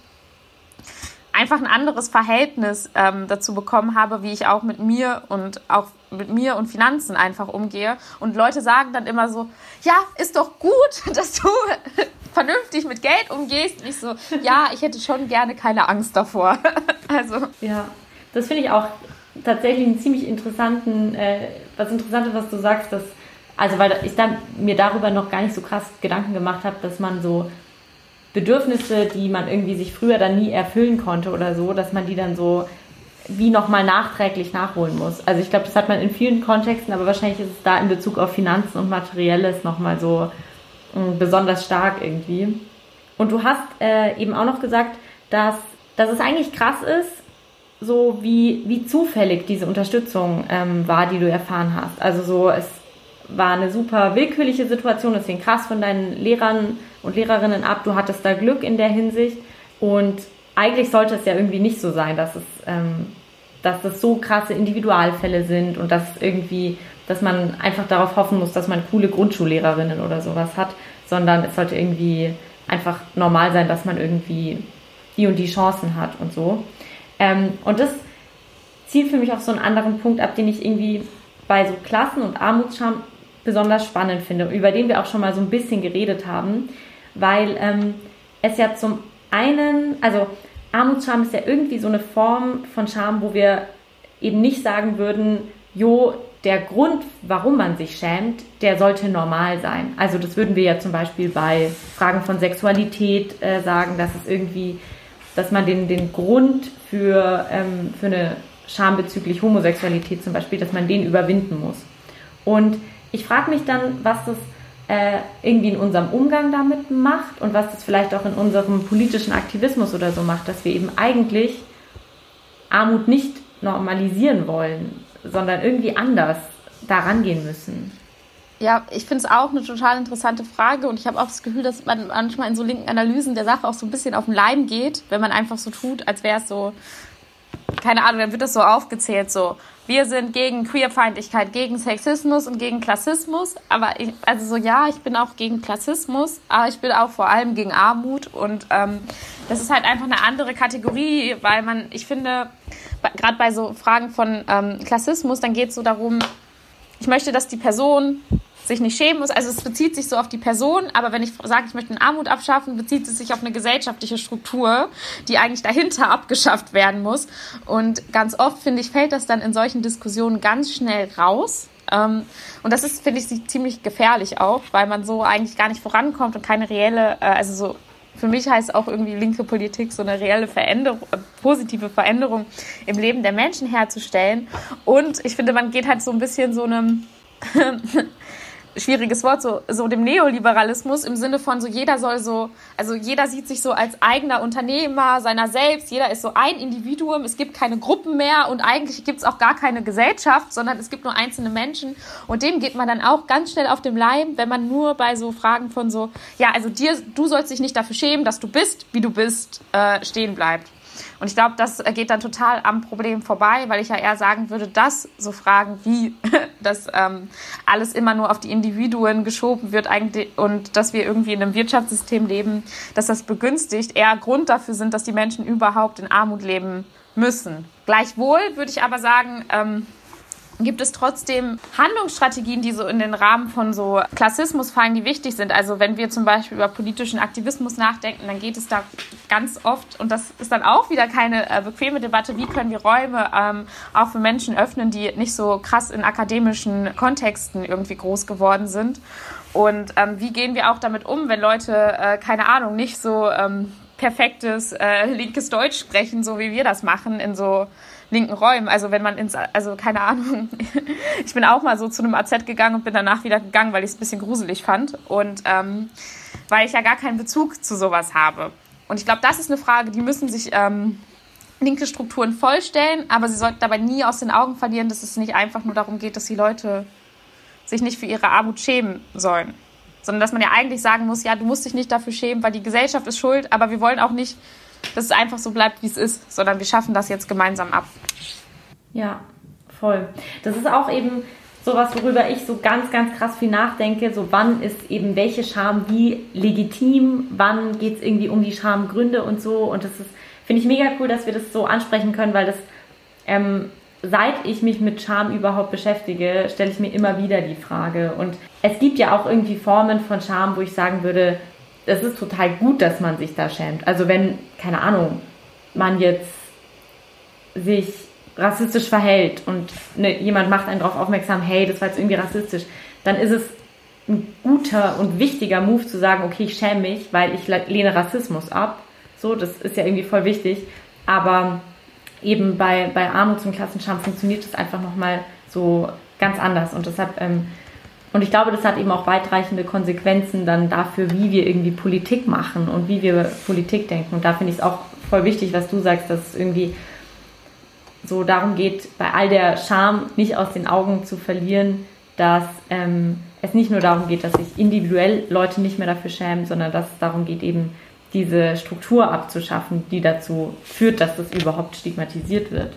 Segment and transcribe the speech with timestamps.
[1.33, 5.87] einfach ein anderes Verhältnis ähm, dazu bekommen habe, wie ich auch mit mir und auch
[6.11, 7.97] mit mir und Finanzen einfach umgehe.
[8.19, 9.49] Und Leute sagen dann immer so,
[9.83, 10.73] ja, ist doch gut,
[11.13, 11.47] dass du
[12.33, 13.81] vernünftig mit Geld umgehst.
[13.81, 16.57] Und ich so, ja, ich hätte schon gerne keine Angst davor.
[17.07, 17.47] also.
[17.61, 17.85] Ja,
[18.33, 18.87] das finde ich auch
[19.43, 23.03] tatsächlich einen ziemlich interessanten, äh, was Interessantes, was du sagst, dass,
[23.55, 26.99] also weil ich dann mir darüber noch gar nicht so krass Gedanken gemacht habe, dass
[26.99, 27.49] man so
[28.33, 32.15] Bedürfnisse, die man irgendwie sich früher dann nie erfüllen konnte oder so, dass man die
[32.15, 32.67] dann so
[33.27, 35.25] wie nochmal nachträglich nachholen muss.
[35.27, 37.87] Also ich glaube, das hat man in vielen Kontexten, aber wahrscheinlich ist es da in
[37.87, 40.31] Bezug auf Finanzen und Materielles nochmal so
[40.95, 42.59] mm, besonders stark irgendwie.
[43.17, 44.97] Und du hast äh, eben auch noch gesagt,
[45.29, 45.55] dass,
[45.95, 47.11] dass es eigentlich krass ist,
[47.81, 52.01] so wie, wie zufällig diese Unterstützung ähm, war, die du erfahren hast.
[52.01, 52.67] Also so, es
[53.35, 57.83] war eine super willkürliche Situation, deswegen krass von deinen Lehrern und Lehrerinnen ab.
[57.83, 59.37] Du hattest da Glück in der Hinsicht
[59.79, 60.21] und
[60.55, 63.07] eigentlich sollte es ja irgendwie nicht so sein, dass es, ähm,
[63.61, 68.51] dass das so krasse Individualfälle sind und dass irgendwie, dass man einfach darauf hoffen muss,
[68.51, 70.69] dass man coole Grundschullehrerinnen oder sowas hat,
[71.07, 72.33] sondern es sollte irgendwie
[72.67, 74.63] einfach normal sein, dass man irgendwie
[75.17, 76.63] die und die Chancen hat und so.
[77.19, 77.89] Ähm, und das
[78.87, 81.03] zielt für mich auf so einen anderen Punkt ab, den ich irgendwie
[81.47, 83.03] bei so Klassen- und Armutsscham
[83.49, 86.69] besonders spannend finde, über den wir auch schon mal so ein bisschen geredet haben,
[87.15, 87.95] weil ähm,
[88.43, 88.99] es ja zum
[89.31, 90.27] einen, also
[90.71, 93.63] Armutsscham ist ja irgendwie so eine Form von Scham, wo wir
[94.21, 95.39] eben nicht sagen würden,
[95.73, 99.93] jo, der Grund, warum man sich schämt, der sollte normal sein.
[99.97, 104.29] Also das würden wir ja zum Beispiel bei Fragen von Sexualität äh, sagen, dass es
[104.29, 104.77] irgendwie,
[105.35, 108.35] dass man den, den Grund für, ähm, für eine
[108.67, 111.77] Scham bezüglich Homosexualität zum Beispiel, dass man den überwinden muss.
[112.45, 112.77] Und
[113.11, 114.37] ich frage mich dann, was das
[114.87, 119.33] äh, irgendwie in unserem Umgang damit macht und was das vielleicht auch in unserem politischen
[119.33, 121.59] Aktivismus oder so macht, dass wir eben eigentlich
[122.69, 126.37] Armut nicht normalisieren wollen, sondern irgendwie anders
[126.87, 127.91] daran gehen müssen.
[128.59, 131.63] Ja, ich finde es auch eine total interessante Frage und ich habe auch das Gefühl,
[131.63, 134.33] dass man manchmal in so linken Analysen der Sache auch so ein bisschen auf den
[134.33, 136.73] Leim geht, wenn man einfach so tut, als wäre es so,
[137.81, 139.55] keine Ahnung, dann wird das so aufgezählt, so
[139.89, 143.55] wir sind gegen Queerfeindlichkeit, gegen Sexismus und gegen Klassismus.
[143.69, 147.27] Aber ich, also so ja, ich bin auch gegen Klassismus, aber ich bin auch vor
[147.27, 148.27] allem gegen Armut.
[148.27, 148.99] Und ähm,
[149.49, 152.51] das ist halt einfach eine andere Kategorie, weil man, ich finde,
[153.17, 156.19] gerade bei so Fragen von ähm, Klassismus, dann geht es so darum,
[156.99, 158.21] ich möchte, dass die Person
[158.69, 159.29] sich nicht schämen muss.
[159.29, 162.29] Also es bezieht sich so auf die Person, aber wenn ich sage, ich möchte Armut
[162.29, 164.89] abschaffen, bezieht es sich auf eine gesellschaftliche Struktur,
[165.27, 167.27] die eigentlich dahinter abgeschafft werden muss.
[167.65, 171.67] Und ganz oft, finde ich, fällt das dann in solchen Diskussionen ganz schnell raus.
[171.91, 172.25] Ähm,
[172.63, 176.35] und das ist, finde ich, ziemlich gefährlich auch, weil man so eigentlich gar nicht vorankommt
[176.35, 177.75] und keine reelle, äh, also so
[178.15, 180.99] für mich heißt auch irgendwie linke Politik so eine reelle Veränderung,
[181.41, 182.45] positive Veränderung
[182.85, 184.47] im Leben der Menschen herzustellen.
[184.83, 187.07] Und ich finde, man geht halt so ein bisschen so einem
[188.75, 193.27] schwieriges Wort, so, so dem Neoliberalismus im Sinne von so jeder soll so, also jeder
[193.27, 197.53] sieht sich so als eigener Unternehmer seiner selbst, jeder ist so ein Individuum, es gibt
[197.53, 201.15] keine Gruppen mehr und eigentlich gibt es auch gar keine Gesellschaft, sondern es gibt nur
[201.15, 201.95] einzelne Menschen
[202.27, 205.15] und dem geht man dann auch ganz schnell auf dem Leim, wenn man nur bei
[205.15, 208.47] so Fragen von so, ja, also dir, du sollst dich nicht dafür schämen, dass du
[208.47, 210.67] bist, wie du bist, äh, stehen bleibt.
[211.19, 214.49] Und ich glaube, das geht dann total am Problem vorbei, weil ich ja eher sagen
[214.49, 216.15] würde, dass so Fragen wie,
[216.61, 217.29] dass ähm,
[217.65, 221.53] alles immer nur auf die Individuen geschoben wird eigentlich und dass wir irgendwie in einem
[221.53, 222.63] Wirtschaftssystem leben,
[222.95, 227.65] dass das begünstigt, eher Grund dafür sind, dass die Menschen überhaupt in Armut leben müssen.
[227.85, 229.87] Gleichwohl würde ich aber sagen, ähm,
[230.59, 235.35] gibt es trotzdem Handlungsstrategien, die so in den Rahmen von so Klassismus fallen, die wichtig
[235.35, 235.51] sind.
[235.51, 238.83] Also wenn wir zum Beispiel über politischen Aktivismus nachdenken, dann geht es da
[239.29, 242.81] ganz oft, und das ist dann auch wieder keine äh, bequeme Debatte, wie können wir
[242.81, 248.27] Räume ähm, auch für Menschen öffnen, die nicht so krass in akademischen Kontexten irgendwie groß
[248.27, 248.99] geworden sind.
[249.53, 253.31] Und ähm, wie gehen wir auch damit um, wenn Leute, äh, keine Ahnung, nicht so
[253.31, 257.67] ähm, perfektes äh, linkes Deutsch sprechen, so wie wir das machen, in so
[258.09, 258.67] linken Räumen.
[258.67, 260.49] Also wenn man ins, also keine Ahnung,
[261.25, 263.83] ich bin auch mal so zu einem AZ gegangen und bin danach wieder gegangen, weil
[263.83, 265.89] ich es ein bisschen gruselig fand und ähm,
[266.47, 268.51] weil ich ja gar keinen Bezug zu sowas habe.
[268.87, 270.99] Und ich glaube, das ist eine Frage, die müssen sich ähm,
[271.59, 275.35] linke Strukturen vollstellen, aber sie sollten dabei nie aus den Augen verlieren, dass es nicht
[275.35, 276.85] einfach nur darum geht, dass die Leute
[277.65, 279.53] sich nicht für ihre Armut schämen sollen.
[280.01, 282.51] Sondern dass man ja eigentlich sagen muss, ja, du musst dich nicht dafür schämen, weil
[282.51, 284.37] die Gesellschaft ist schuld, aber wir wollen auch nicht
[284.95, 287.85] dass es einfach so bleibt, wie es ist, sondern wir schaffen das jetzt gemeinsam ab.
[288.93, 289.21] Ja,
[289.79, 290.07] voll.
[290.43, 291.23] Das ist auch eben
[291.63, 294.13] sowas, worüber ich so ganz, ganz krass viel nachdenke.
[294.13, 297.27] So, wann ist eben welche Scham wie legitim?
[297.31, 299.65] Wann geht es irgendwie um die Schamgründe und so?
[299.65, 299.91] Und das
[300.45, 302.57] finde ich mega cool, dass wir das so ansprechen können, weil das,
[303.27, 303.69] ähm,
[304.01, 308.13] seit ich mich mit Scham überhaupt beschäftige, stelle ich mir immer wieder die Frage.
[308.17, 311.39] Und es gibt ja auch irgendwie Formen von Scham, wo ich sagen würde,
[311.85, 313.87] es ist total gut, dass man sich da schämt.
[313.87, 315.21] Also wenn, keine Ahnung,
[315.73, 316.29] man jetzt
[317.55, 317.93] sich
[318.37, 322.63] rassistisch verhält und ne, jemand macht einen darauf aufmerksam, hey, das war jetzt irgendwie rassistisch,
[323.03, 323.43] dann ist es
[324.07, 328.51] ein guter und wichtiger Move zu sagen, okay, ich schäme mich, weil ich lehne Rassismus
[328.51, 328.79] ab.
[329.17, 330.59] So, das ist ja irgendwie voll wichtig.
[331.05, 331.61] Aber
[332.21, 336.73] eben bei, bei Armuts- und Klassenscham funktioniert das einfach nochmal so ganz anders.
[336.73, 337.47] Und deshalb ähm,
[338.11, 342.27] und ich glaube, das hat eben auch weitreichende Konsequenzen dann dafür, wie wir irgendwie Politik
[342.27, 344.15] machen und wie wir Politik denken.
[344.15, 344.79] Und da finde ich es auch
[345.09, 346.75] voll wichtig, was du sagst, dass es irgendwie
[348.03, 351.85] so darum geht, bei all der Scham nicht aus den Augen zu verlieren,
[352.17, 356.45] dass ähm, es nicht nur darum geht, dass sich individuell Leute nicht mehr dafür schämen,
[356.45, 357.73] sondern dass es darum geht, eben
[358.13, 362.73] diese Struktur abzuschaffen, die dazu führt, dass das überhaupt stigmatisiert wird.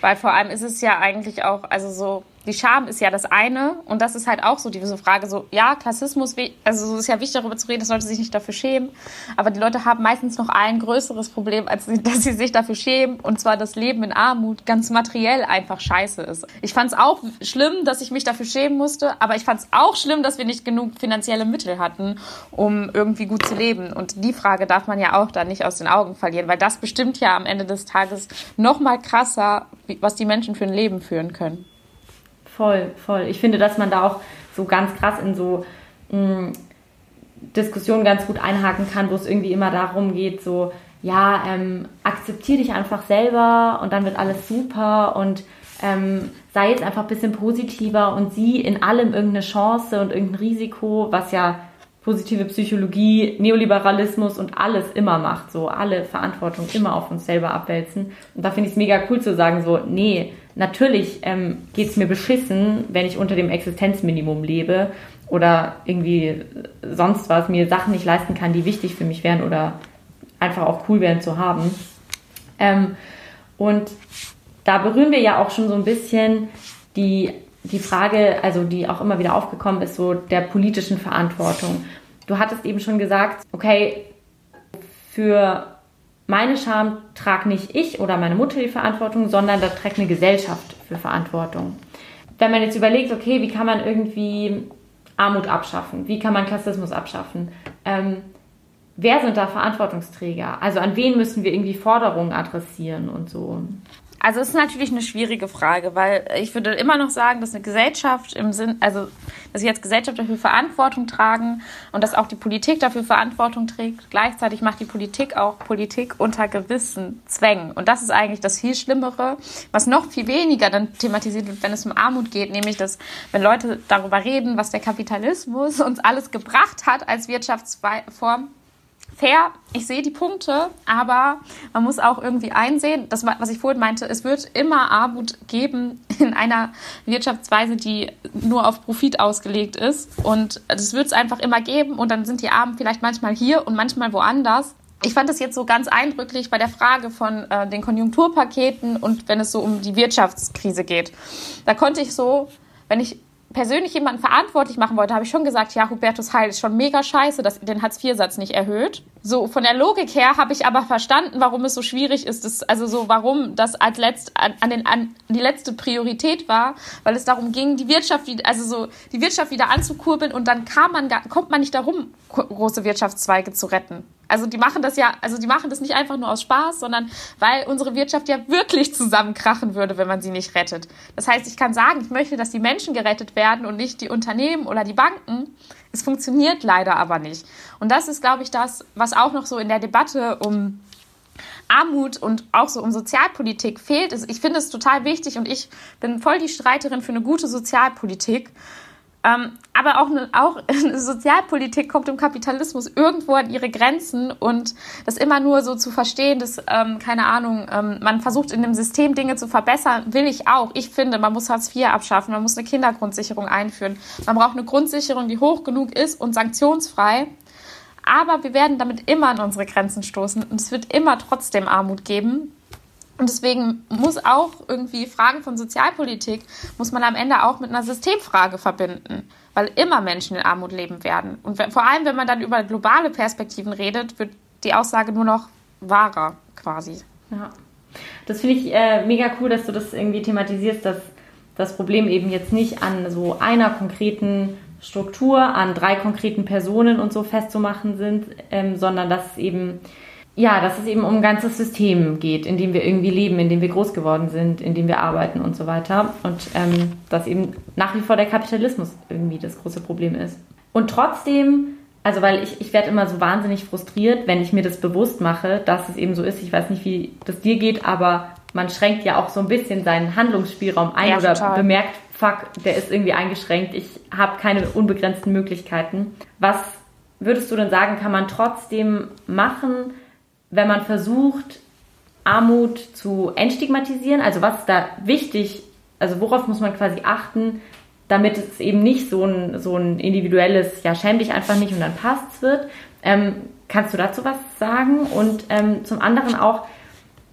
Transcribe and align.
Weil 0.00 0.16
vor 0.16 0.32
allem 0.32 0.50
ist 0.50 0.62
es 0.62 0.80
ja 0.80 0.98
eigentlich 0.98 1.44
auch, 1.44 1.64
also 1.70 1.90
so 1.90 2.24
die 2.46 2.54
Scham 2.54 2.86
ist 2.88 3.00
ja 3.00 3.10
das 3.10 3.24
eine 3.24 3.76
und 3.86 4.00
das 4.00 4.14
ist 4.14 4.26
halt 4.26 4.42
auch 4.42 4.58
so 4.58 4.70
diese 4.70 4.96
Frage 4.96 5.26
so, 5.28 5.46
ja, 5.50 5.74
Klassismus, 5.74 6.36
also 6.64 6.94
es 6.94 7.00
ist 7.00 7.06
ja 7.08 7.20
wichtig 7.20 7.40
darüber 7.40 7.56
zu 7.56 7.68
reden, 7.68 7.80
dass 7.80 7.88
Leute 7.88 8.06
sich 8.06 8.18
nicht 8.18 8.34
dafür 8.34 8.54
schämen, 8.54 8.90
aber 9.36 9.50
die 9.50 9.60
Leute 9.60 9.84
haben 9.84 10.02
meistens 10.02 10.38
noch 10.38 10.48
ein 10.48 10.78
größeres 10.78 11.28
Problem, 11.28 11.68
als 11.68 11.86
dass 12.02 12.22
sie 12.22 12.32
sich 12.32 12.52
dafür 12.52 12.74
schämen 12.74 13.20
und 13.20 13.40
zwar 13.40 13.56
das 13.56 13.74
Leben 13.74 14.02
in 14.04 14.12
Armut 14.12 14.66
ganz 14.66 14.90
materiell 14.90 15.44
einfach 15.44 15.80
scheiße 15.80 16.22
ist. 16.22 16.46
Ich 16.62 16.72
fand 16.72 16.92
es 16.92 16.98
auch 16.98 17.22
schlimm, 17.42 17.84
dass 17.84 18.00
ich 18.00 18.10
mich 18.10 18.24
dafür 18.24 18.46
schämen 18.46 18.78
musste, 18.78 19.20
aber 19.20 19.36
ich 19.36 19.44
fand 19.44 19.60
es 19.60 19.68
auch 19.72 19.96
schlimm, 19.96 20.22
dass 20.22 20.38
wir 20.38 20.44
nicht 20.44 20.64
genug 20.64 20.98
finanzielle 20.98 21.44
Mittel 21.44 21.78
hatten, 21.78 22.18
um 22.50 22.90
irgendwie 22.92 23.26
gut 23.26 23.44
zu 23.44 23.54
leben 23.54 23.92
und 23.92 24.24
die 24.24 24.32
Frage 24.32 24.66
darf 24.66 24.86
man 24.86 24.98
ja 24.98 25.20
auch 25.20 25.30
da 25.30 25.44
nicht 25.44 25.64
aus 25.64 25.76
den 25.76 25.88
Augen 25.88 26.14
verlieren, 26.14 26.48
weil 26.48 26.58
das 26.58 26.76
bestimmt 26.78 27.18
ja 27.20 27.36
am 27.36 27.46
Ende 27.46 27.64
des 27.64 27.84
Tages 27.84 28.28
noch 28.56 28.80
mal 28.80 28.98
krasser, 28.98 29.66
was 30.00 30.14
die 30.14 30.24
Menschen 30.24 30.54
für 30.54 30.64
ein 30.64 30.72
Leben 30.72 31.00
führen 31.00 31.32
können. 31.32 31.64
Voll, 32.56 32.92
voll. 33.04 33.26
Ich 33.28 33.38
finde, 33.38 33.58
dass 33.58 33.76
man 33.76 33.90
da 33.90 34.02
auch 34.02 34.20
so 34.54 34.64
ganz 34.64 34.94
krass 34.96 35.20
in 35.20 35.34
so 35.34 35.66
mh, 36.10 36.18
mm, 36.18 36.52
Diskussionen 37.54 38.04
ganz 38.04 38.26
gut 38.26 38.42
einhaken 38.42 38.90
kann, 38.90 39.10
wo 39.10 39.14
es 39.14 39.26
irgendwie 39.26 39.52
immer 39.52 39.70
darum 39.70 40.14
geht, 40.14 40.42
so, 40.42 40.72
ja, 41.02 41.42
ähm, 41.46 41.86
akzeptiere 42.02 42.58
dich 42.58 42.72
einfach 42.72 43.02
selber 43.04 43.80
und 43.82 43.92
dann 43.92 44.04
wird 44.04 44.18
alles 44.18 44.48
super 44.48 45.16
und 45.16 45.44
ähm, 45.82 46.30
sei 46.54 46.70
jetzt 46.70 46.82
einfach 46.82 47.02
ein 47.02 47.08
bisschen 47.08 47.32
positiver 47.32 48.14
und 48.14 48.32
sieh 48.32 48.60
in 48.60 48.82
allem 48.82 49.12
irgendeine 49.12 49.40
Chance 49.40 50.00
und 50.00 50.10
irgendein 50.10 50.36
Risiko, 50.36 51.08
was 51.10 51.32
ja 51.32 51.60
positive 52.02 52.46
Psychologie, 52.46 53.36
Neoliberalismus 53.38 54.38
und 54.38 54.56
alles 54.56 54.86
immer 54.94 55.18
macht, 55.18 55.52
so 55.52 55.68
alle 55.68 56.04
Verantwortung 56.04 56.66
immer 56.72 56.94
auf 56.94 57.10
uns 57.10 57.26
selber 57.26 57.50
abwälzen. 57.50 58.12
Und 58.34 58.44
da 58.44 58.50
finde 58.50 58.68
ich 58.68 58.72
es 58.72 58.78
mega 58.78 59.02
cool 59.10 59.20
zu 59.20 59.34
sagen, 59.34 59.62
so, 59.62 59.78
nee, 59.86 60.32
natürlich 60.56 61.20
ähm, 61.22 61.58
geht 61.74 61.90
es 61.90 61.96
mir 61.96 62.06
beschissen, 62.06 62.84
wenn 62.88 63.06
ich 63.06 63.18
unter 63.18 63.36
dem 63.36 63.50
Existenzminimum 63.50 64.42
lebe 64.42 64.90
oder 65.28 65.76
irgendwie 65.84 66.42
sonst 66.82 67.28
was, 67.28 67.48
mir 67.48 67.68
Sachen 67.68 67.92
nicht 67.92 68.04
leisten 68.04 68.34
kann, 68.34 68.52
die 68.52 68.64
wichtig 68.64 68.94
für 68.94 69.04
mich 69.04 69.22
wären 69.22 69.42
oder 69.42 69.74
einfach 70.40 70.66
auch 70.66 70.88
cool 70.88 71.00
wären 71.00 71.20
zu 71.20 71.38
haben. 71.38 71.70
Ähm, 72.58 72.96
und 73.58 73.90
da 74.64 74.78
berühren 74.78 75.12
wir 75.12 75.20
ja 75.20 75.42
auch 75.42 75.50
schon 75.50 75.68
so 75.68 75.74
ein 75.74 75.84
bisschen 75.84 76.48
die, 76.96 77.32
die 77.64 77.78
Frage, 77.78 78.42
also 78.42 78.64
die 78.64 78.88
auch 78.88 79.00
immer 79.00 79.18
wieder 79.18 79.34
aufgekommen 79.34 79.82
ist, 79.82 79.96
so 79.96 80.14
der 80.14 80.40
politischen 80.40 80.98
Verantwortung. 80.98 81.84
Du 82.26 82.38
hattest 82.38 82.64
eben 82.64 82.80
schon 82.80 82.98
gesagt, 82.98 83.44
okay, 83.52 84.04
für 85.10 85.75
meine 86.26 86.56
Scham 86.56 86.98
trage 87.14 87.48
nicht 87.48 87.74
ich 87.74 88.00
oder 88.00 88.16
meine 88.16 88.34
Mutter 88.34 88.60
die 88.60 88.68
Verantwortung, 88.68 89.28
sondern 89.28 89.60
da 89.60 89.68
trägt 89.68 89.98
eine 89.98 90.08
Gesellschaft 90.08 90.74
für 90.88 90.96
Verantwortung. 90.96 91.76
Wenn 92.38 92.50
man 92.50 92.62
jetzt 92.62 92.76
überlegt, 92.76 93.12
okay, 93.12 93.40
wie 93.40 93.48
kann 93.48 93.66
man 93.66 93.84
irgendwie 93.84 94.66
Armut 95.16 95.48
abschaffen? 95.48 96.08
Wie 96.08 96.18
kann 96.18 96.32
man 96.32 96.46
Klassismus 96.46 96.92
abschaffen? 96.92 97.48
Ähm, 97.84 98.18
wer 98.96 99.20
sind 99.20 99.36
da 99.36 99.46
Verantwortungsträger? 99.46 100.60
Also 100.60 100.80
an 100.80 100.96
wen 100.96 101.16
müssen 101.16 101.44
wir 101.44 101.52
irgendwie 101.52 101.74
Forderungen 101.74 102.32
adressieren 102.32 103.08
und 103.08 103.30
so? 103.30 103.62
Also 104.26 104.40
es 104.40 104.48
ist 104.48 104.54
natürlich 104.54 104.90
eine 104.90 105.02
schwierige 105.02 105.46
Frage, 105.46 105.94
weil 105.94 106.26
ich 106.40 106.52
würde 106.52 106.74
immer 106.74 106.98
noch 106.98 107.10
sagen, 107.10 107.40
dass 107.40 107.54
eine 107.54 107.62
Gesellschaft 107.62 108.32
im 108.32 108.52
Sinn, 108.52 108.74
also 108.80 109.06
dass 109.52 109.62
jetzt 109.62 109.82
Gesellschaft 109.82 110.18
dafür 110.18 110.36
Verantwortung 110.36 111.06
tragen 111.06 111.62
und 111.92 112.02
dass 112.02 112.12
auch 112.12 112.26
die 112.26 112.34
Politik 112.34 112.80
dafür 112.80 113.04
Verantwortung 113.04 113.68
trägt. 113.68 114.10
Gleichzeitig 114.10 114.62
macht 114.62 114.80
die 114.80 114.84
Politik 114.84 115.36
auch 115.36 115.60
Politik 115.60 116.16
unter 116.18 116.48
gewissen 116.48 117.22
Zwängen. 117.26 117.70
Und 117.70 117.86
das 117.86 118.02
ist 118.02 118.10
eigentlich 118.10 118.40
das 118.40 118.58
viel 118.58 118.74
Schlimmere, 118.74 119.36
was 119.70 119.86
noch 119.86 120.10
viel 120.10 120.26
weniger 120.26 120.70
dann 120.70 120.92
thematisiert 120.94 121.46
wird, 121.46 121.62
wenn 121.62 121.72
es 121.72 121.86
um 121.86 121.96
Armut 121.96 122.32
geht, 122.32 122.50
nämlich 122.50 122.76
dass, 122.76 122.98
wenn 123.30 123.42
Leute 123.42 123.78
darüber 123.86 124.24
reden, 124.24 124.56
was 124.56 124.70
der 124.70 124.80
Kapitalismus 124.80 125.80
uns 125.80 126.00
alles 126.00 126.32
gebracht 126.32 126.84
hat 126.84 127.08
als 127.08 127.28
Wirtschaftsform, 127.28 128.48
fair, 129.16 129.50
ich 129.72 129.86
sehe 129.86 130.02
die 130.02 130.10
Punkte, 130.10 130.68
aber 130.84 131.40
man 131.72 131.84
muss 131.84 131.98
auch 131.98 132.22
irgendwie 132.22 132.52
einsehen, 132.52 133.08
das, 133.08 133.24
was 133.24 133.48
ich 133.48 133.58
vorhin 133.58 133.80
meinte, 133.80 134.06
es 134.06 134.24
wird 134.24 134.50
immer 134.54 134.90
Armut 134.90 135.38
geben 135.46 136.04
in 136.18 136.34
einer 136.34 136.72
Wirtschaftsweise, 137.06 137.76
die 137.76 138.12
nur 138.32 138.66
auf 138.66 138.84
Profit 138.84 139.18
ausgelegt 139.18 139.76
ist. 139.76 140.10
Und 140.22 140.60
das 140.68 140.92
wird 140.92 141.06
es 141.06 141.12
einfach 141.12 141.38
immer 141.38 141.60
geben 141.60 141.94
und 141.94 142.10
dann 142.10 142.24
sind 142.24 142.42
die 142.42 142.50
Armen 142.50 142.76
vielleicht 142.76 143.02
manchmal 143.02 143.34
hier 143.34 143.66
und 143.66 143.74
manchmal 143.74 144.12
woanders. 144.12 144.74
Ich 145.02 145.14
fand 145.14 145.28
das 145.28 145.38
jetzt 145.38 145.54
so 145.54 145.64
ganz 145.64 145.88
eindrücklich 145.88 146.50
bei 146.50 146.58
der 146.58 146.68
Frage 146.68 147.10
von 147.10 147.50
äh, 147.50 147.68
den 147.68 147.82
Konjunkturpaketen 147.82 148.96
und 148.96 149.28
wenn 149.28 149.40
es 149.40 149.52
so 149.52 149.60
um 149.60 149.82
die 149.82 149.94
Wirtschaftskrise 149.94 150.84
geht. 150.84 151.12
Da 151.64 151.74
konnte 151.74 152.00
ich 152.00 152.14
so, 152.14 152.48
wenn 152.88 153.00
ich 153.00 153.18
persönlich 153.56 153.94
jemanden 153.94 154.20
verantwortlich 154.20 154.76
machen 154.76 154.98
wollte, 154.98 155.14
habe 155.14 155.24
ich 155.24 155.30
schon 155.30 155.42
gesagt, 155.42 155.74
ja, 155.74 155.88
Hubertus 155.88 156.34
Heil 156.34 156.50
ist 156.50 156.60
schon 156.60 156.76
mega 156.76 157.02
scheiße, 157.02 157.42
dass 157.42 157.58
den 157.58 157.80
Hartz-IV-Satz 157.80 158.36
nicht 158.36 158.52
erhöht. 158.52 159.02
So, 159.22 159.48
von 159.48 159.62
der 159.62 159.72
Logik 159.72 160.14
her 160.14 160.36
habe 160.36 160.52
ich 160.52 160.66
aber 160.66 160.82
verstanden, 160.82 161.40
warum 161.40 161.64
es 161.64 161.72
so 161.72 161.80
schwierig 161.80 162.26
ist, 162.26 162.44
dass, 162.44 162.62
also 162.62 162.86
so, 162.86 163.08
warum 163.08 163.56
das 163.56 163.74
als 163.74 163.96
letzt, 163.96 164.32
an, 164.34 164.52
an, 164.60 164.68
den, 164.68 164.84
an 164.84 165.14
die 165.30 165.40
letzte 165.40 165.72
Priorität 165.72 166.50
war, 166.50 166.74
weil 167.02 167.16
es 167.16 167.24
darum 167.24 167.50
ging, 167.50 167.78
die 167.78 167.88
Wirtschaft, 167.88 168.28
also 168.44 168.62
so, 168.62 168.88
die 169.12 169.22
Wirtschaft 169.22 169.50
wieder 169.50 169.70
anzukurbeln 169.70 170.32
und 170.32 170.46
dann 170.46 170.66
kam 170.66 170.92
man, 170.92 171.08
kommt 171.30 171.48
man 171.48 171.60
nicht 171.60 171.74
darum, 171.74 172.12
große 172.28 172.84
Wirtschaftszweige 172.84 173.54
zu 173.54 173.66
retten. 173.66 174.04
Also 174.28 174.46
die 174.46 174.58
machen 174.58 174.82
das 174.82 174.96
ja, 174.96 175.12
also 175.20 175.38
die 175.38 175.46
machen 175.46 175.70
das 175.70 175.80
nicht 175.80 175.94
einfach 175.94 176.16
nur 176.16 176.30
aus 176.30 176.42
Spaß, 176.42 176.80
sondern 176.80 177.10
weil 177.38 177.66
unsere 177.66 177.94
Wirtschaft 177.94 178.28
ja 178.28 178.48
wirklich 178.48 178.94
zusammenkrachen 178.94 179.74
würde, 179.74 179.96
wenn 179.98 180.08
man 180.08 180.20
sie 180.20 180.30
nicht 180.30 180.54
rettet. 180.54 180.88
Das 181.14 181.28
heißt, 181.28 181.46
ich 181.46 181.56
kann 181.56 181.74
sagen, 181.74 182.00
ich 182.00 182.10
möchte, 182.10 182.36
dass 182.36 182.50
die 182.50 182.58
Menschen 182.58 182.94
gerettet 182.94 183.36
werden 183.36 183.66
und 183.66 183.76
nicht 183.76 184.00
die 184.00 184.08
Unternehmen 184.08 184.66
oder 184.66 184.84
die 184.84 184.94
Banken. 184.94 185.54
Es 185.92 186.02
funktioniert 186.02 186.62
leider 186.62 186.96
aber 186.96 187.18
nicht. 187.18 187.46
Und 187.78 187.90
das 187.90 188.08
ist, 188.08 188.20
glaube 188.20 188.42
ich, 188.42 188.50
das, 188.50 188.84
was 188.94 189.12
auch 189.12 189.32
noch 189.32 189.46
so 189.46 189.58
in 189.58 189.68
der 189.68 189.78
Debatte 189.78 190.36
um 190.36 190.80
Armut 191.68 192.16
und 192.16 192.44
auch 192.52 192.68
so 192.68 192.82
um 192.82 192.92
Sozialpolitik 192.92 193.80
fehlt. 193.80 194.12
Ich 194.28 194.40
finde 194.40 194.58
es 194.58 194.70
total 194.70 195.04
wichtig 195.04 195.38
und 195.38 195.48
ich 195.48 195.68
bin 196.00 196.20
voll 196.20 196.38
die 196.38 196.48
Streiterin 196.48 197.02
für 197.02 197.12
eine 197.12 197.22
gute 197.22 197.48
Sozialpolitik. 197.48 198.50
Ähm, 199.26 199.52
aber 199.72 200.00
auch 200.00 200.08
eine, 200.08 200.28
auch 200.32 200.56
eine 200.68 201.00
Sozialpolitik 201.00 201.90
kommt 201.90 202.08
im 202.08 202.16
Kapitalismus 202.16 202.86
irgendwo 202.86 203.34
an 203.34 203.50
ihre 203.50 203.68
Grenzen 203.68 204.30
und 204.30 204.74
das 205.04 205.16
immer 205.16 205.40
nur 205.40 205.62
so 205.62 205.74
zu 205.74 205.90
verstehen, 205.90 206.38
dass, 206.38 206.58
ähm, 206.68 206.98
keine 207.00 207.26
Ahnung, 207.26 207.66
ähm, 207.70 207.98
man 208.02 208.20
versucht 208.20 208.52
in 208.52 208.62
dem 208.62 208.74
System 208.74 209.14
Dinge 209.14 209.36
zu 209.36 209.48
verbessern, 209.48 210.04
will 210.12 210.26
ich 210.26 210.46
auch. 210.46 210.70
Ich 210.74 210.90
finde, 210.90 211.18
man 211.18 211.32
muss 211.32 211.50
Hartz 211.50 211.74
IV 211.74 211.86
abschaffen, 211.86 212.32
man 212.32 212.42
muss 212.42 212.56
eine 212.56 212.66
Kindergrundsicherung 212.66 213.46
einführen. 213.46 213.98
Man 214.26 214.36
braucht 214.36 214.52
eine 214.52 214.64
Grundsicherung, 214.64 215.26
die 215.28 215.38
hoch 215.38 215.64
genug 215.64 215.96
ist 215.98 216.20
und 216.20 216.32
sanktionsfrei. 216.32 217.26
Aber 218.04 218.44
wir 218.44 218.54
werden 218.54 218.78
damit 218.78 219.10
immer 219.10 219.30
an 219.30 219.40
unsere 219.40 219.66
Grenzen 219.66 220.04
stoßen 220.04 220.44
und 220.44 220.60
es 220.60 220.70
wird 220.70 220.92
immer 220.94 221.18
trotzdem 221.18 221.66
Armut 221.66 222.04
geben. 222.04 222.52
Und 223.18 223.28
deswegen 223.30 223.84
muss 223.88 224.22
auch 224.24 224.50
irgendwie 224.68 225.06
Fragen 225.06 225.42
von 225.42 225.56
Sozialpolitik, 225.56 226.42
muss 226.76 226.92
man 226.92 227.02
am 227.02 227.14
Ende 227.14 227.44
auch 227.44 227.60
mit 227.60 227.70
einer 227.70 227.82
Systemfrage 227.82 228.58
verbinden, 228.58 229.28
weil 229.54 229.70
immer 229.76 230.00
Menschen 230.02 230.36
in 230.36 230.42
Armut 230.42 230.72
leben 230.72 231.02
werden. 231.02 231.38
Und 231.42 231.56
vor 231.72 231.86
allem, 231.86 232.04
wenn 232.04 232.16
man 232.16 232.26
dann 232.26 232.42
über 232.42 232.62
globale 232.62 233.10
Perspektiven 233.10 233.72
redet, 233.72 234.18
wird 234.18 234.30
die 234.64 234.74
Aussage 234.74 235.12
nur 235.12 235.24
noch 235.24 235.48
wahrer 235.80 236.36
quasi. 236.56 236.98
Ja. 237.30 237.50
Das 238.26 238.40
finde 238.40 238.56
ich 238.56 238.74
äh, 238.74 239.06
mega 239.06 239.30
cool, 239.40 239.48
dass 239.48 239.64
du 239.64 239.72
das 239.72 239.94
irgendwie 239.94 240.20
thematisierst, 240.20 240.84
dass 240.84 240.98
das 241.56 241.76
Problem 241.76 242.08
eben 242.08 242.30
jetzt 242.30 242.52
nicht 242.52 242.82
an 242.82 243.10
so 243.10 243.38
einer 243.38 243.70
konkreten 243.70 244.58
Struktur, 244.80 245.40
an 245.40 245.74
drei 245.74 245.96
konkreten 245.96 246.44
Personen 246.44 247.00
und 247.00 247.12
so 247.12 247.22
festzumachen 247.22 247.96
sind, 247.96 248.26
ähm, 248.50 248.76
sondern 248.76 249.08
dass 249.08 249.32
es 249.32 249.38
eben 249.38 249.80
ja, 250.36 250.60
dass 250.60 250.78
es 250.78 250.86
eben 250.86 251.02
um 251.02 251.16
ein 251.16 251.22
ganzes 251.22 251.56
System 251.56 252.20
geht, 252.20 252.44
in 252.44 252.58
dem 252.58 252.74
wir 252.74 252.84
irgendwie 252.84 253.10
leben, 253.10 253.38
in 253.38 253.48
dem 253.48 253.62
wir 253.62 253.70
groß 253.70 253.94
geworden 253.94 254.28
sind, 254.28 254.60
in 254.60 254.74
dem 254.74 254.86
wir 254.86 255.00
arbeiten 255.00 255.40
und 255.40 255.56
so 255.56 255.66
weiter. 255.66 256.12
Und 256.22 256.40
ähm, 256.54 256.92
dass 257.08 257.26
eben 257.26 257.54
nach 257.74 257.94
wie 257.94 258.00
vor 258.00 258.16
der 258.16 258.26
Kapitalismus 258.26 258.94
irgendwie 259.08 259.38
das 259.38 259.60
große 259.60 259.80
Problem 259.80 260.14
ist. 260.14 260.38
Und 260.72 260.90
trotzdem, 260.90 261.78
also 262.02 262.20
weil 262.20 262.42
ich, 262.42 262.60
ich 262.60 262.74
werde 262.74 262.88
immer 262.88 263.06
so 263.06 263.18
wahnsinnig 263.18 263.64
frustriert, 263.64 264.26
wenn 264.26 264.42
ich 264.42 264.52
mir 264.52 264.62
das 264.62 264.78
bewusst 264.78 265.22
mache, 265.22 265.62
dass 265.64 265.88
es 265.88 265.96
eben 265.96 266.14
so 266.14 266.22
ist. 266.22 266.42
Ich 266.42 266.52
weiß 266.52 266.68
nicht, 266.68 266.84
wie 266.84 267.12
das 267.24 267.40
dir 267.40 267.58
geht, 267.58 267.86
aber 267.86 268.28
man 268.52 268.68
schränkt 268.68 269.06
ja 269.06 269.16
auch 269.16 269.30
so 269.30 269.40
ein 269.40 269.48
bisschen 269.48 269.84
seinen 269.84 270.16
Handlungsspielraum 270.16 270.94
ein 270.94 271.10
ja, 271.10 271.18
oder 271.18 271.32
total. 271.32 271.56
bemerkt, 271.56 271.94
fuck, 272.12 272.52
der 272.62 272.76
ist 272.76 272.92
irgendwie 272.92 273.14
eingeschränkt, 273.14 273.74
ich 273.74 273.88
habe 274.14 274.38
keine 274.38 274.68
unbegrenzten 274.68 275.32
Möglichkeiten. 275.32 276.14
Was 276.38 276.58
würdest 277.20 277.50
du 277.50 277.56
denn 277.56 277.70
sagen, 277.70 277.98
kann 277.98 278.12
man 278.12 278.28
trotzdem 278.28 279.08
machen, 279.26 279.94
wenn 280.50 280.68
man 280.68 280.82
versucht, 280.82 281.60
Armut 282.24 282.78
zu 282.78 283.32
entstigmatisieren? 283.34 284.20
Also 284.20 284.42
was 284.42 284.60
ist 284.60 284.68
da 284.68 284.88
wichtig? 285.04 285.62
Also 285.98 286.20
worauf 286.20 286.48
muss 286.48 286.60
man 286.60 286.76
quasi 286.76 287.02
achten, 287.04 287.60
damit 288.08 288.36
es 288.36 288.60
eben 288.60 288.82
nicht 288.82 289.08
so 289.10 289.24
ein, 289.24 289.58
so 289.60 289.76
ein 289.76 289.98
individuelles, 289.98 290.82
ja, 290.82 290.94
schäm 290.94 291.18
dich 291.18 291.32
einfach 291.32 291.56
nicht 291.56 291.72
und 291.72 291.80
dann 291.80 291.94
passt's 291.94 292.42
wird? 292.42 292.68
Ähm, 293.02 293.36
kannst 293.68 293.94
du 293.94 293.98
dazu 293.98 294.24
was 294.24 294.36
sagen? 294.58 295.06
Und 295.06 295.44
ähm, 295.48 295.84
zum 295.84 296.00
anderen 296.00 296.34
auch, 296.34 296.66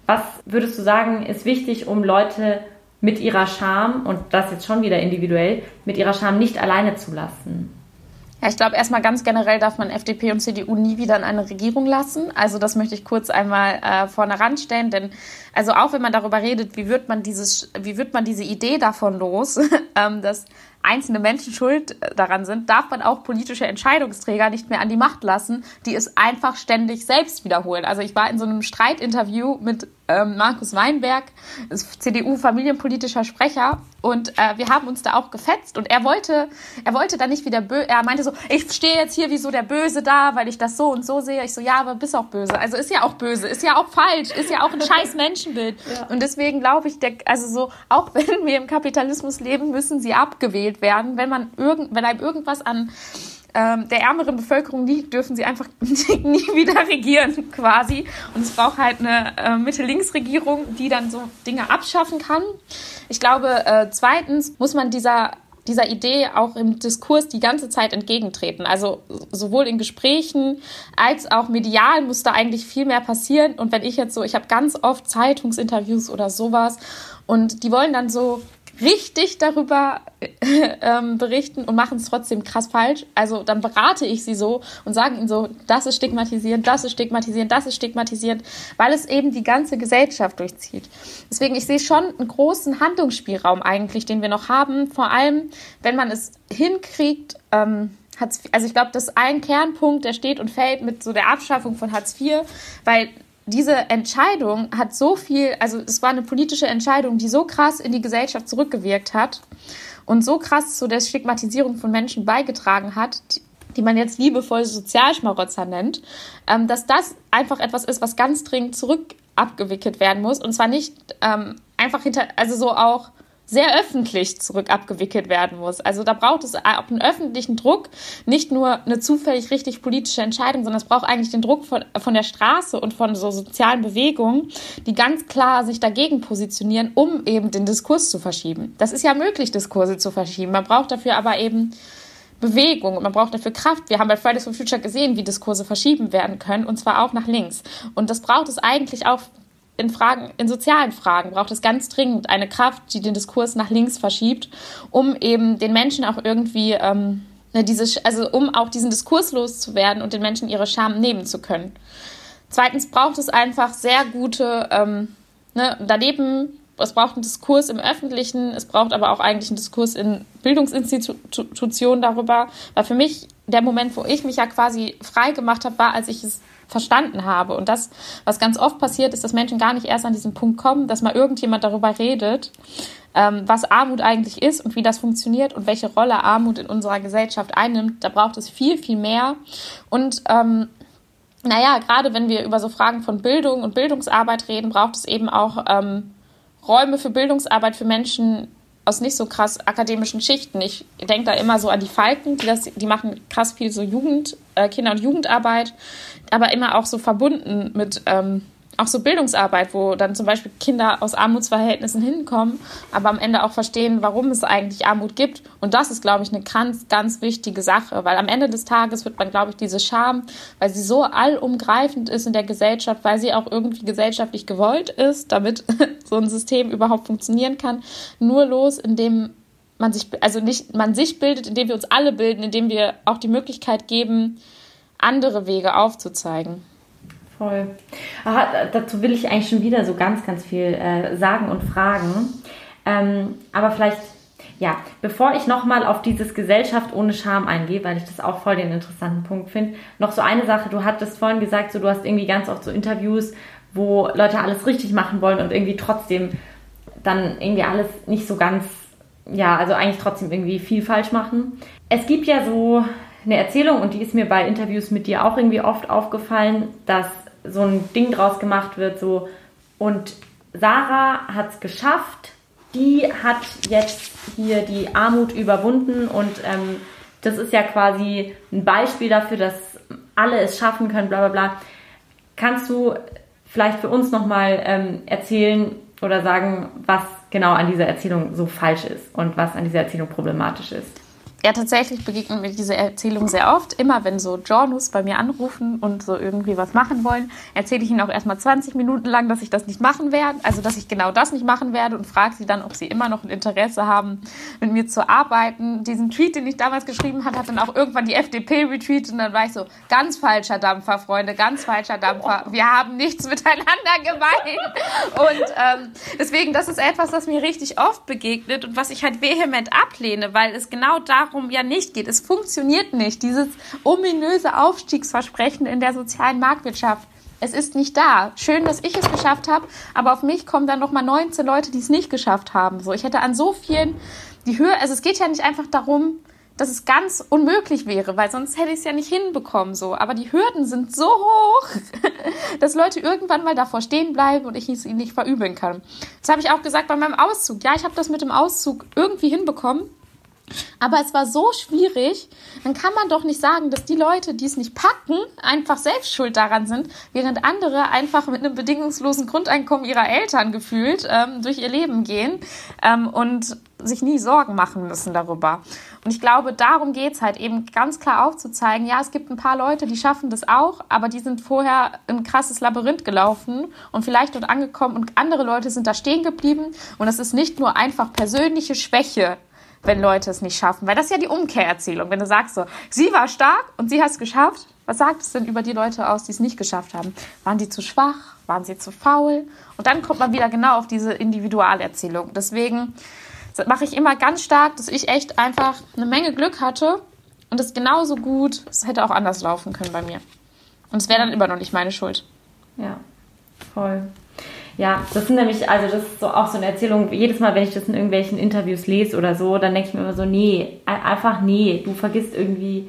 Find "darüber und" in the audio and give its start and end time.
365.12-366.12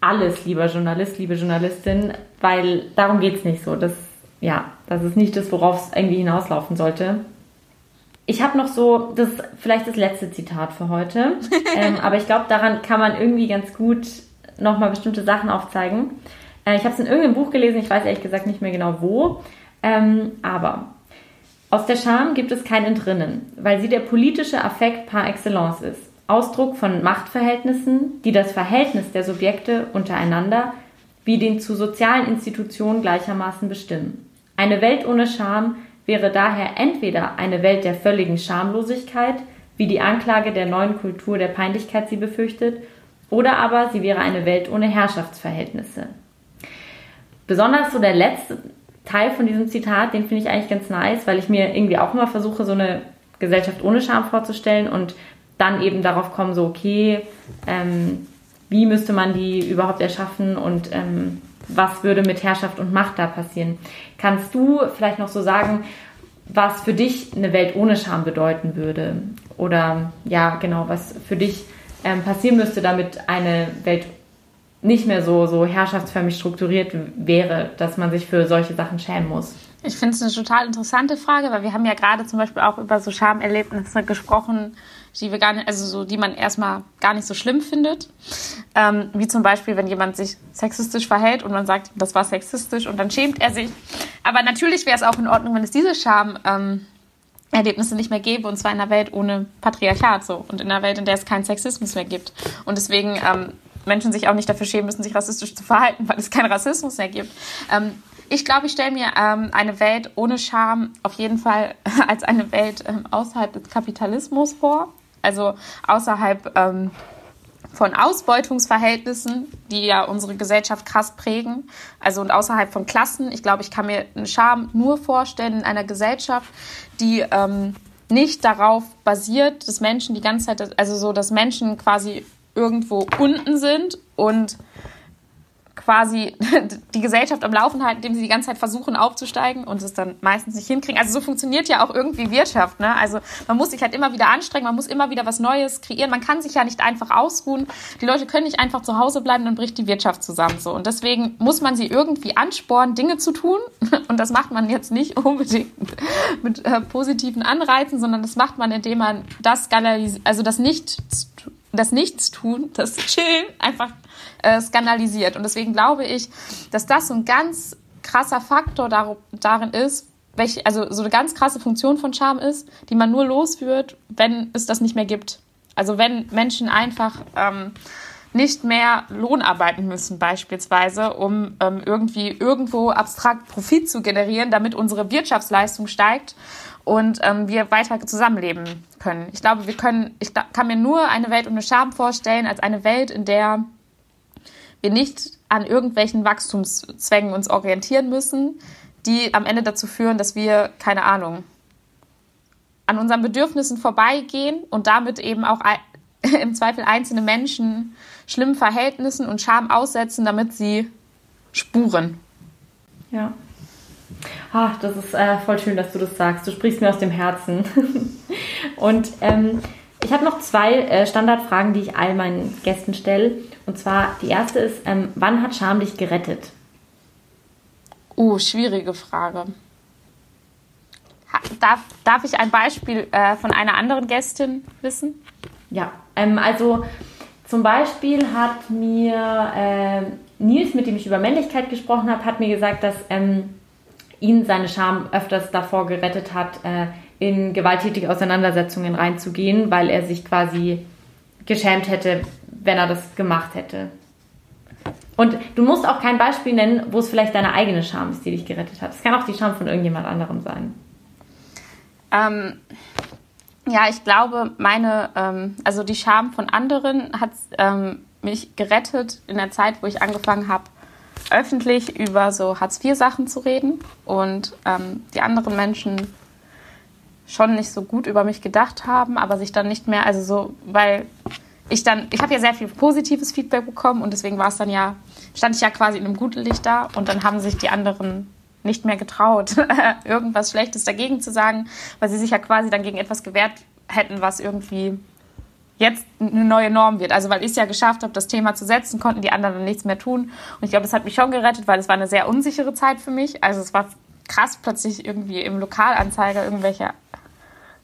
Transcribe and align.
alles, 0.00 0.44
lieber 0.44 0.66
Journalist, 0.66 1.18
liebe 1.18 1.34
Journalistin, 1.34 2.12
weil 2.40 2.84
darum 2.96 3.20
geht 3.20 3.36
es 3.36 3.44
nicht 3.44 3.64
so. 3.64 3.76
Das, 3.76 3.92
ja, 4.40 4.66
das 4.86 5.02
ist 5.02 5.16
nicht 5.16 5.36
das, 5.36 5.50
worauf 5.50 5.86
es 5.86 5.96
irgendwie 5.96 6.16
hinauslaufen 6.16 6.76
sollte. 6.76 7.20
Ich 8.26 8.42
habe 8.42 8.58
noch 8.58 8.68
so, 8.68 9.12
das 9.14 9.30
ist 9.30 9.42
vielleicht 9.58 9.88
das 9.88 9.96
letzte 9.96 10.30
Zitat 10.30 10.72
für 10.72 10.88
heute, 10.88 11.36
ähm, 11.76 11.96
aber 12.02 12.16
ich 12.16 12.26
glaube, 12.26 12.46
daran 12.48 12.82
kann 12.82 13.00
man 13.00 13.18
irgendwie 13.18 13.48
ganz 13.48 13.72
gut 13.72 14.06
nochmal 14.58 14.90
bestimmte 14.90 15.22
Sachen 15.22 15.48
aufzeigen. 15.48 16.10
Äh, 16.64 16.76
ich 16.76 16.84
habe 16.84 16.94
es 16.94 17.00
in 17.00 17.06
irgendeinem 17.06 17.34
Buch 17.34 17.50
gelesen, 17.50 17.80
ich 17.80 17.90
weiß 17.90 18.04
ehrlich 18.04 18.22
gesagt 18.22 18.46
nicht 18.46 18.60
mehr 18.60 18.70
genau 18.70 18.96
wo, 19.00 19.42
ähm, 19.82 20.32
aber 20.42 20.86
aus 21.70 21.86
der 21.86 21.96
Scham 21.96 22.34
gibt 22.34 22.52
es 22.52 22.64
kein 22.64 22.84
Entrinnen, 22.84 23.52
weil 23.56 23.80
sie 23.80 23.88
der 23.88 24.00
politische 24.00 24.62
Affekt 24.62 25.06
par 25.06 25.26
excellence 25.26 25.80
ist. 25.80 26.00
Ausdruck 26.26 26.76
von 26.76 27.02
Machtverhältnissen, 27.02 28.22
die 28.24 28.32
das 28.32 28.52
Verhältnis 28.52 29.10
der 29.12 29.24
Subjekte 29.24 29.86
untereinander 29.92 30.74
wie 31.24 31.38
den 31.38 31.60
zu 31.60 31.74
sozialen 31.74 32.26
Institutionen 32.26 33.02
gleichermaßen 33.02 33.68
bestimmen. 33.68 34.28
Eine 34.56 34.80
Welt 34.80 35.06
ohne 35.06 35.26
Scham 35.26 35.76
wäre 36.04 36.30
daher 36.30 36.78
entweder 36.78 37.38
eine 37.38 37.62
Welt 37.62 37.84
der 37.84 37.94
völligen 37.94 38.38
Schamlosigkeit, 38.38 39.36
wie 39.76 39.86
die 39.86 40.00
Anklage 40.00 40.52
der 40.52 40.66
neuen 40.66 40.98
Kultur 40.98 41.38
der 41.38 41.48
Peinlichkeit 41.48 42.08
sie 42.08 42.16
befürchtet, 42.16 42.82
oder 43.30 43.56
aber 43.56 43.90
sie 43.92 44.02
wäre 44.02 44.18
eine 44.18 44.44
Welt 44.44 44.70
ohne 44.70 44.88
Herrschaftsverhältnisse. 44.88 46.08
Besonders 47.46 47.92
so 47.92 47.98
der 47.98 48.14
letzte 48.14 48.58
Teil 49.04 49.32
von 49.32 49.46
diesem 49.46 49.68
Zitat, 49.68 50.14
den 50.14 50.26
finde 50.28 50.44
ich 50.44 50.48
eigentlich 50.48 50.70
ganz 50.70 50.88
nice, 50.90 51.26
weil 51.26 51.38
ich 51.38 51.48
mir 51.48 51.74
irgendwie 51.74 51.98
auch 51.98 52.14
immer 52.14 52.26
versuche, 52.26 52.64
so 52.64 52.72
eine 52.72 53.02
Gesellschaft 53.38 53.82
ohne 53.82 54.00
Scham 54.00 54.24
vorzustellen 54.24 54.88
und 54.88 55.14
dann 55.58 55.82
eben 55.82 56.02
darauf 56.02 56.32
kommen, 56.32 56.54
so, 56.54 56.66
okay, 56.66 57.22
ähm, 57.66 58.26
wie 58.68 58.86
müsste 58.86 59.12
man 59.12 59.34
die 59.34 59.68
überhaupt 59.68 60.00
erschaffen 60.00 60.56
und 60.56 60.90
ähm, 60.92 61.42
was 61.68 62.02
würde 62.02 62.22
mit 62.22 62.42
Herrschaft 62.42 62.78
und 62.78 62.92
Macht 62.92 63.18
da 63.18 63.26
passieren? 63.26 63.78
Kannst 64.18 64.54
du 64.54 64.80
vielleicht 64.96 65.18
noch 65.18 65.28
so 65.28 65.42
sagen, 65.42 65.84
was 66.46 66.82
für 66.82 66.94
dich 66.94 67.36
eine 67.36 67.52
Welt 67.52 67.76
ohne 67.76 67.96
Scham 67.96 68.24
bedeuten 68.24 68.76
würde? 68.76 69.16
Oder 69.56 70.12
ja, 70.24 70.56
genau, 70.56 70.84
was 70.88 71.14
für 71.28 71.36
dich 71.36 71.64
ähm, 72.04 72.22
passieren 72.22 72.56
müsste, 72.56 72.80
damit 72.80 73.28
eine 73.28 73.68
Welt 73.84 74.06
nicht 74.82 75.06
mehr 75.06 75.22
so, 75.22 75.46
so 75.46 75.64
herrschaftsförmig 75.64 76.36
strukturiert 76.36 76.92
wäre, 77.16 77.70
dass 77.78 77.96
man 77.96 78.10
sich 78.10 78.26
für 78.26 78.46
solche 78.46 78.74
Sachen 78.74 78.98
schämen 78.98 79.28
muss? 79.28 79.54
Ich 79.84 79.96
finde 79.96 80.14
es 80.14 80.22
eine 80.22 80.30
total 80.30 80.66
interessante 80.66 81.16
Frage, 81.16 81.50
weil 81.50 81.62
wir 81.62 81.72
haben 81.72 81.84
ja 81.84 81.94
gerade 81.94 82.26
zum 82.26 82.38
Beispiel 82.38 82.62
auch 82.62 82.78
über 82.78 83.00
so 83.00 83.10
Schamerlebnisse 83.10 84.02
gesprochen, 84.04 84.76
die 85.20 85.30
wir 85.30 85.38
gar 85.38 85.52
nicht, 85.52 85.66
also 85.66 85.84
so, 85.86 86.04
die 86.04 86.16
man 86.16 86.34
erstmal 86.34 86.82
gar 87.00 87.14
nicht 87.14 87.26
so 87.26 87.34
schlimm 87.34 87.60
findet. 87.60 88.08
Ähm, 88.74 89.10
wie 89.12 89.26
zum 89.26 89.42
Beispiel, 89.42 89.76
wenn 89.76 89.86
jemand 89.86 90.16
sich 90.16 90.36
sexistisch 90.52 91.08
verhält 91.08 91.42
und 91.42 91.50
man 91.50 91.66
sagt, 91.66 91.90
das 91.96 92.14
war 92.14 92.24
sexistisch 92.24 92.86
und 92.86 92.96
dann 92.96 93.10
schämt 93.10 93.40
er 93.40 93.50
sich. 93.50 93.70
Aber 94.22 94.42
natürlich 94.42 94.86
wäre 94.86 94.96
es 94.96 95.02
auch 95.02 95.18
in 95.18 95.26
Ordnung, 95.26 95.54
wenn 95.54 95.64
es 95.64 95.72
diese 95.72 95.94
Scham 95.94 96.38
ähm, 96.44 96.86
Erlebnisse 97.50 97.94
nicht 97.94 98.10
mehr 98.10 98.20
gäbe, 98.20 98.48
und 98.48 98.56
zwar 98.56 98.72
in 98.72 98.80
einer 98.80 98.90
Welt 98.90 99.12
ohne 99.12 99.46
Patriarchat 99.60 100.24
so 100.24 100.44
und 100.48 100.60
in 100.60 100.70
einer 100.70 100.82
Welt, 100.82 100.98
in 100.98 101.04
der 101.04 101.14
es 101.14 101.24
keinen 101.24 101.44
Sexismus 101.44 101.94
mehr 101.94 102.06
gibt. 102.06 102.32
Und 102.64 102.78
deswegen 102.78 103.16
ähm, 103.16 103.52
Menschen 103.84 104.12
sich 104.12 104.28
auch 104.28 104.34
nicht 104.34 104.48
dafür 104.48 104.66
schämen 104.66 104.86
müssen, 104.86 105.02
sich 105.02 105.14
rassistisch 105.14 105.54
zu 105.54 105.64
verhalten, 105.64 106.08
weil 106.08 106.18
es 106.18 106.30
keinen 106.30 106.50
Rassismus 106.50 106.98
mehr 106.98 107.08
gibt. 107.08 107.30
Ähm, 107.72 108.02
ich 108.28 108.44
glaube, 108.44 108.66
ich 108.66 108.72
stelle 108.72 108.92
mir 108.92 109.12
ähm, 109.16 109.50
eine 109.52 109.78
Welt 109.80 110.10
ohne 110.14 110.38
Scham 110.38 110.92
auf 111.02 111.14
jeden 111.14 111.38
Fall 111.38 111.74
als 112.08 112.22
eine 112.22 112.50
Welt 112.52 112.84
ähm, 112.86 113.04
außerhalb 113.10 113.52
des 113.52 113.68
Kapitalismus 113.68 114.52
vor 114.52 114.92
also 115.22 115.54
außerhalb 115.86 116.52
ähm, 116.58 116.90
von 117.72 117.94
Ausbeutungsverhältnissen, 117.94 119.46
die 119.70 119.86
ja 119.86 120.04
unsere 120.04 120.34
Gesellschaft 120.34 120.84
krass 120.84 121.16
prägen, 121.16 121.70
also 122.00 122.20
und 122.20 122.30
außerhalb 122.30 122.70
von 122.70 122.84
Klassen. 122.84 123.32
Ich 123.32 123.42
glaube, 123.42 123.62
ich 123.62 123.70
kann 123.70 123.86
mir 123.86 124.04
einen 124.14 124.26
Charme 124.26 124.68
nur 124.74 124.98
vorstellen 124.98 125.54
in 125.54 125.64
einer 125.64 125.84
Gesellschaft, 125.84 126.50
die 127.00 127.24
ähm, 127.30 127.74
nicht 128.10 128.44
darauf 128.44 128.82
basiert, 129.04 129.66
dass 129.66 129.80
Menschen 129.80 130.14
die 130.14 130.20
ganze 130.20 130.46
Zeit, 130.46 130.78
also 130.78 130.96
so, 130.96 131.14
dass 131.14 131.30
Menschen 131.30 131.78
quasi 131.78 132.26
irgendwo 132.54 133.06
unten 133.18 133.58
sind 133.58 133.98
und 134.16 134.56
quasi 135.84 136.36
die 136.94 137.00
Gesellschaft 137.00 137.44
am 137.44 137.52
Laufen 137.52 137.84
halten, 137.84 137.98
indem 137.98 138.14
sie 138.14 138.22
die 138.22 138.28
ganze 138.28 138.48
Zeit 138.48 138.58
versuchen 138.58 138.96
aufzusteigen 138.96 139.64
und 139.64 139.82
es 139.82 139.92
dann 139.92 140.16
meistens 140.20 140.54
nicht 140.54 140.66
hinkriegen. 140.66 141.00
Also 141.00 141.12
so 141.12 141.20
funktioniert 141.20 141.68
ja 141.68 141.84
auch 141.84 141.94
irgendwie 141.94 142.30
Wirtschaft. 142.30 142.80
Ne? 142.80 142.94
Also 142.94 143.18
man 143.48 143.56
muss 143.56 143.70
sich 143.70 143.82
halt 143.82 143.94
immer 143.94 144.12
wieder 144.12 144.28
anstrengen, 144.28 144.64
man 144.64 144.74
muss 144.74 144.86
immer 144.86 145.10
wieder 145.10 145.26
was 145.26 145.40
Neues 145.40 145.80
kreieren. 145.80 146.10
Man 146.10 146.20
kann 146.20 146.42
sich 146.42 146.54
ja 146.54 146.64
nicht 146.64 146.80
einfach 146.80 147.10
ausruhen. 147.10 147.66
Die 148.00 148.06
Leute 148.06 148.26
können 148.26 148.44
nicht 148.44 148.60
einfach 148.60 148.82
zu 148.82 148.98
Hause 148.98 149.20
bleiben, 149.20 149.44
dann 149.44 149.54
bricht 149.54 149.78
die 149.78 149.86
Wirtschaft 149.86 150.22
zusammen. 150.22 150.58
So 150.58 150.74
und 150.74 150.86
deswegen 150.86 151.34
muss 151.38 151.60
man 151.60 151.76
sie 151.76 151.86
irgendwie 151.86 152.36
anspornen, 152.36 152.94
Dinge 152.94 153.16
zu 153.16 153.32
tun. 153.32 153.58
Und 154.08 154.18
das 154.18 154.30
macht 154.30 154.50
man 154.50 154.68
jetzt 154.68 154.90
nicht 154.90 155.16
unbedingt 155.16 155.72
mit 156.42 156.64
äh, 156.64 156.80
positiven 156.80 157.42
Anreizen, 157.42 157.98
sondern 157.98 158.22
das 158.22 158.36
macht 158.36 158.58
man, 158.58 158.70
indem 158.72 158.98
man 158.98 159.24
das 159.40 159.68
also 160.24 160.42
das 160.42 160.58
nicht 160.58 160.98
das 161.72 161.92
Nichtstun, 161.92 162.70
das 162.74 162.96
Chillen 163.06 163.46
einfach 163.58 163.90
äh, 164.42 164.60
skandalisiert. 164.60 165.36
Und 165.36 165.42
deswegen 165.42 165.72
glaube 165.72 166.04
ich, 166.04 166.28
dass 166.70 166.86
das 166.86 167.08
so 167.08 167.14
ein 167.14 167.24
ganz 167.24 167.76
krasser 168.02 168.40
Faktor 168.40 168.88
dar 168.88 169.16
darin 169.32 169.70
ist, 169.70 170.08
welche, 170.34 170.64
also 170.66 170.90
so 170.90 171.02
eine 171.02 171.10
ganz 171.10 171.34
krasse 171.34 171.60
Funktion 171.60 171.98
von 171.98 172.12
Charme 172.12 172.38
ist, 172.38 172.68
die 172.88 172.94
man 172.94 173.10
nur 173.10 173.24
losführt, 173.24 173.96
wenn 174.08 174.50
es 174.54 174.66
das 174.66 174.80
nicht 174.80 174.94
mehr 174.94 175.04
gibt. 175.04 175.40
Also 175.74 175.98
wenn 175.98 176.26
Menschen 176.30 176.68
einfach 176.68 177.22
ähm, 177.36 177.72
nicht 178.32 178.64
mehr 178.64 179.04
Lohn 179.10 179.42
arbeiten 179.42 179.86
müssen 179.86 180.18
beispielsweise, 180.18 181.14
um 181.14 181.56
ähm, 181.60 181.82
irgendwie 181.84 182.28
irgendwo 182.28 182.90
abstrakt 182.90 183.48
Profit 183.48 183.90
zu 183.90 184.02
generieren, 184.02 184.50
damit 184.50 184.74
unsere 184.74 185.10
Wirtschaftsleistung 185.10 185.86
steigt 185.86 186.34
und 186.84 187.20
ähm, 187.22 187.48
wir 187.48 187.70
weiter 187.70 188.00
zusammenleben 188.06 188.64
können. 188.98 189.28
Ich 189.32 189.40
glaube, 189.40 189.66
wir 189.66 189.76
können, 189.76 190.14
ich 190.18 190.32
kann 190.34 190.66
mir 190.66 190.76
nur 190.76 191.08
eine 191.08 191.30
Welt 191.30 191.46
ohne 191.46 191.62
Scham 191.62 191.92
vorstellen 191.92 192.46
als 192.46 192.60
eine 192.60 192.84
Welt, 192.84 193.10
in 193.10 193.24
der 193.24 193.64
wir 194.80 194.90
nicht 194.90 195.38
an 195.48 195.64
irgendwelchen 195.64 196.24
Wachstumszwängen 196.24 197.32
uns 197.32 197.48
orientieren 197.48 198.08
müssen, 198.08 198.58
die 199.06 199.32
am 199.34 199.46
Ende 199.46 199.62
dazu 199.62 199.86
führen, 199.86 200.18
dass 200.18 200.34
wir, 200.34 200.70
keine 200.78 201.04
Ahnung, 201.04 201.44
an 202.86 202.98
unseren 202.98 203.22
Bedürfnissen 203.22 203.76
vorbeigehen 203.76 204.64
und 204.70 204.86
damit 204.86 205.18
eben 205.18 205.44
auch 205.44 205.60
im 206.40 206.54
Zweifel 206.54 206.84
einzelne 206.84 207.22
Menschen 207.22 207.96
schlimmen 208.26 208.54
Verhältnissen 208.54 209.26
und 209.26 209.40
Scham 209.40 209.70
aussetzen, 209.70 210.24
damit 210.24 210.52
sie 210.52 210.90
spuren. 211.52 212.18
Ja. 213.10 213.32
Ach, 214.52 214.78
das 214.80 214.96
ist 214.96 215.14
äh, 215.14 215.38
voll 215.38 215.58
schön, 215.58 215.76
dass 215.76 215.92
du 215.92 215.98
das 215.98 216.16
sagst. 216.16 216.46
Du 216.46 216.50
sprichst 216.50 216.80
mir 216.80 216.90
aus 216.90 216.98
dem 216.98 217.10
Herzen. 217.10 217.64
und 218.76 219.10
ähm, 219.20 219.60
ich 220.04 220.12
habe 220.12 220.24
noch 220.24 220.40
zwei 220.40 220.74
äh, 220.74 221.06
Standardfragen, 221.06 221.72
die 221.72 221.80
ich 221.80 221.96
all 221.96 222.14
meinen 222.14 222.56
Gästen 222.64 222.94
stelle. 222.94 223.38
Und 223.66 223.78
zwar, 223.78 224.16
die 224.20 224.28
erste 224.28 224.58
ist, 224.58 224.82
ähm, 224.84 225.08
wann 225.14 225.42
hat 225.42 225.54
Scham 225.54 225.80
dich 225.80 225.96
gerettet? 225.96 226.50
Uh, 228.16 228.38
schwierige 228.38 228.94
Frage. 228.94 229.44
Ha, 231.32 231.38
darf, 231.60 231.80
darf 232.04 232.24
ich 232.24 232.38
ein 232.38 232.50
Beispiel 232.50 233.06
äh, 233.10 233.36
von 233.36 233.52
einer 233.52 233.74
anderen 233.74 234.06
Gästin 234.06 234.64
wissen? 234.82 235.14
Ja, 235.70 235.92
ähm, 236.16 236.38
also 236.38 236.84
zum 237.46 237.62
Beispiel 237.62 238.26
hat 238.34 238.68
mir 238.70 239.52
äh, 239.56 240.02
Nils, 240.38 240.74
mit 240.74 240.86
dem 240.86 240.96
ich 240.96 241.06
über 241.06 241.18
Männlichkeit 241.18 241.70
gesprochen 241.70 242.10
habe, 242.10 242.24
hat 242.24 242.40
mir 242.40 242.48
gesagt, 242.48 242.82
dass 242.82 242.96
ähm, 243.08 243.54
ihn 244.22 244.46
seine 244.46 244.68
Scham 244.68 245.08
öfters 245.12 245.50
davor 245.50 245.86
gerettet 245.86 246.32
hat, 246.32 246.64
äh, 246.64 246.86
in 247.18 247.52
gewalttätige 247.52 248.10
Auseinandersetzungen 248.10 248.94
reinzugehen, 248.94 249.70
weil 249.70 249.90
er 249.90 250.02
sich 250.02 250.24
quasi 250.24 250.86
geschämt 251.44 251.88
hätte, 251.88 252.22
wenn 252.46 252.78
er 252.78 252.86
das 252.86 253.14
gemacht 253.16 253.54
hätte. 253.54 253.90
Und 255.16 255.36
du 255.54 255.64
musst 255.64 255.86
auch 255.86 256.00
kein 256.00 256.18
Beispiel 256.18 256.54
nennen, 256.54 256.86
wo 256.90 256.98
es 256.98 257.10
vielleicht 257.10 257.34
deine 257.34 257.52
eigene 257.52 257.82
Scham 257.82 258.10
ist, 258.10 258.24
die 258.24 258.30
dich 258.30 258.46
gerettet 258.46 258.80
hat. 258.80 258.90
Es 258.90 259.02
kann 259.02 259.14
auch 259.14 259.24
die 259.24 259.34
Scham 259.34 259.56
von 259.56 259.66
irgendjemand 259.66 260.06
anderem 260.06 260.40
sein. 260.40 260.74
Ähm, 262.10 262.60
ja, 263.68 263.88
ich 263.88 264.02
glaube, 264.04 264.52
meine, 264.58 265.10
ähm, 265.14 265.56
also 265.64 265.84
die 265.84 265.94
Scham 265.94 266.32
von 266.32 266.48
anderen 266.48 267.20
hat 267.20 267.30
ähm, 267.58 268.04
mich 268.22 268.56
gerettet 268.56 269.20
in 269.26 269.36
der 269.36 269.50
Zeit, 269.50 269.82
wo 269.82 269.86
ich 269.86 270.02
angefangen 270.02 270.48
habe, 270.48 270.64
öffentlich 271.30 271.98
über 271.98 272.32
so 272.32 272.60
Hartz-IV-Sachen 272.60 273.26
zu 273.26 273.40
reden. 273.40 273.80
Und 274.04 274.54
ähm, 274.64 275.04
die 275.14 275.20
anderen 275.20 275.56
Menschen 275.56 276.12
schon 277.26 277.54
nicht 277.54 277.72
so 277.72 277.82
gut 277.82 278.06
über 278.06 278.24
mich 278.24 278.40
gedacht 278.42 278.86
haben, 278.86 279.16
aber 279.16 279.38
sich 279.38 279.52
dann 279.52 279.68
nicht 279.68 279.88
mehr, 279.88 280.06
also 280.06 280.22
so, 280.22 280.54
weil 280.66 281.06
ich 281.68 281.82
dann, 281.82 282.08
ich 282.10 282.20
habe 282.20 282.34
ja 282.34 282.40
sehr 282.40 282.54
viel 282.54 282.68
positives 282.68 283.32
Feedback 283.32 283.64
bekommen 283.64 284.02
und 284.02 284.12
deswegen 284.12 284.36
war 284.36 284.48
es 284.48 284.56
dann 284.56 284.68
ja, 284.68 284.96
stand 285.34 285.54
ich 285.54 285.62
ja 285.62 285.70
quasi 285.70 285.98
in 285.98 286.04
einem 286.04 286.16
guten 286.16 286.40
Licht 286.40 286.66
da 286.66 286.88
und 286.94 287.08
dann 287.08 287.22
haben 287.22 287.40
sich 287.40 287.56
die 287.56 287.70
anderen 287.70 288.32
nicht 288.62 288.84
mehr 288.84 288.96
getraut, 288.96 289.56
irgendwas 290.04 290.50
Schlechtes 290.50 290.84
dagegen 290.84 291.20
zu 291.20 291.32
sagen, 291.32 291.68
weil 291.98 292.08
sie 292.08 292.18
sich 292.18 292.30
ja 292.30 292.38
quasi 292.38 292.70
dann 292.70 292.82
gegen 292.82 292.98
etwas 292.98 293.22
gewehrt 293.22 293.52
hätten, 293.88 294.20
was 294.20 294.40
irgendwie 294.40 294.98
jetzt 295.78 296.04
eine 296.20 296.44
neue 296.44 296.70
Norm 296.70 297.00
wird. 297.00 297.12
Also 297.12 297.28
weil 297.28 297.40
ich 297.40 297.50
es 297.50 297.56
ja 297.56 297.64
geschafft 297.64 298.02
habe, 298.02 298.12
das 298.12 298.28
Thema 298.28 298.54
zu 298.54 298.64
setzen, 298.64 299.00
konnten 299.00 299.20
die 299.20 299.32
anderen 299.32 299.56
dann 299.56 299.64
nichts 299.64 299.84
mehr 299.84 299.98
tun. 299.98 300.30
Und 300.60 300.64
ich 300.64 300.70
glaube, 300.70 300.86
es 300.86 300.92
hat 300.92 301.04
mich 301.04 301.14
schon 301.14 301.30
gerettet, 301.30 301.66
weil 301.66 301.78
es 301.78 301.88
war 301.88 301.94
eine 301.94 302.06
sehr 302.06 302.28
unsichere 302.28 302.74
Zeit 302.74 303.00
für 303.00 303.10
mich. 303.10 303.42
Also 303.42 303.60
es 303.60 303.74
war 303.74 303.86
krass, 304.28 304.58
plötzlich 304.62 305.04
irgendwie 305.04 305.40
im 305.40 305.58
Lokalanzeiger 305.58 306.44
irgendwelche 306.44 306.90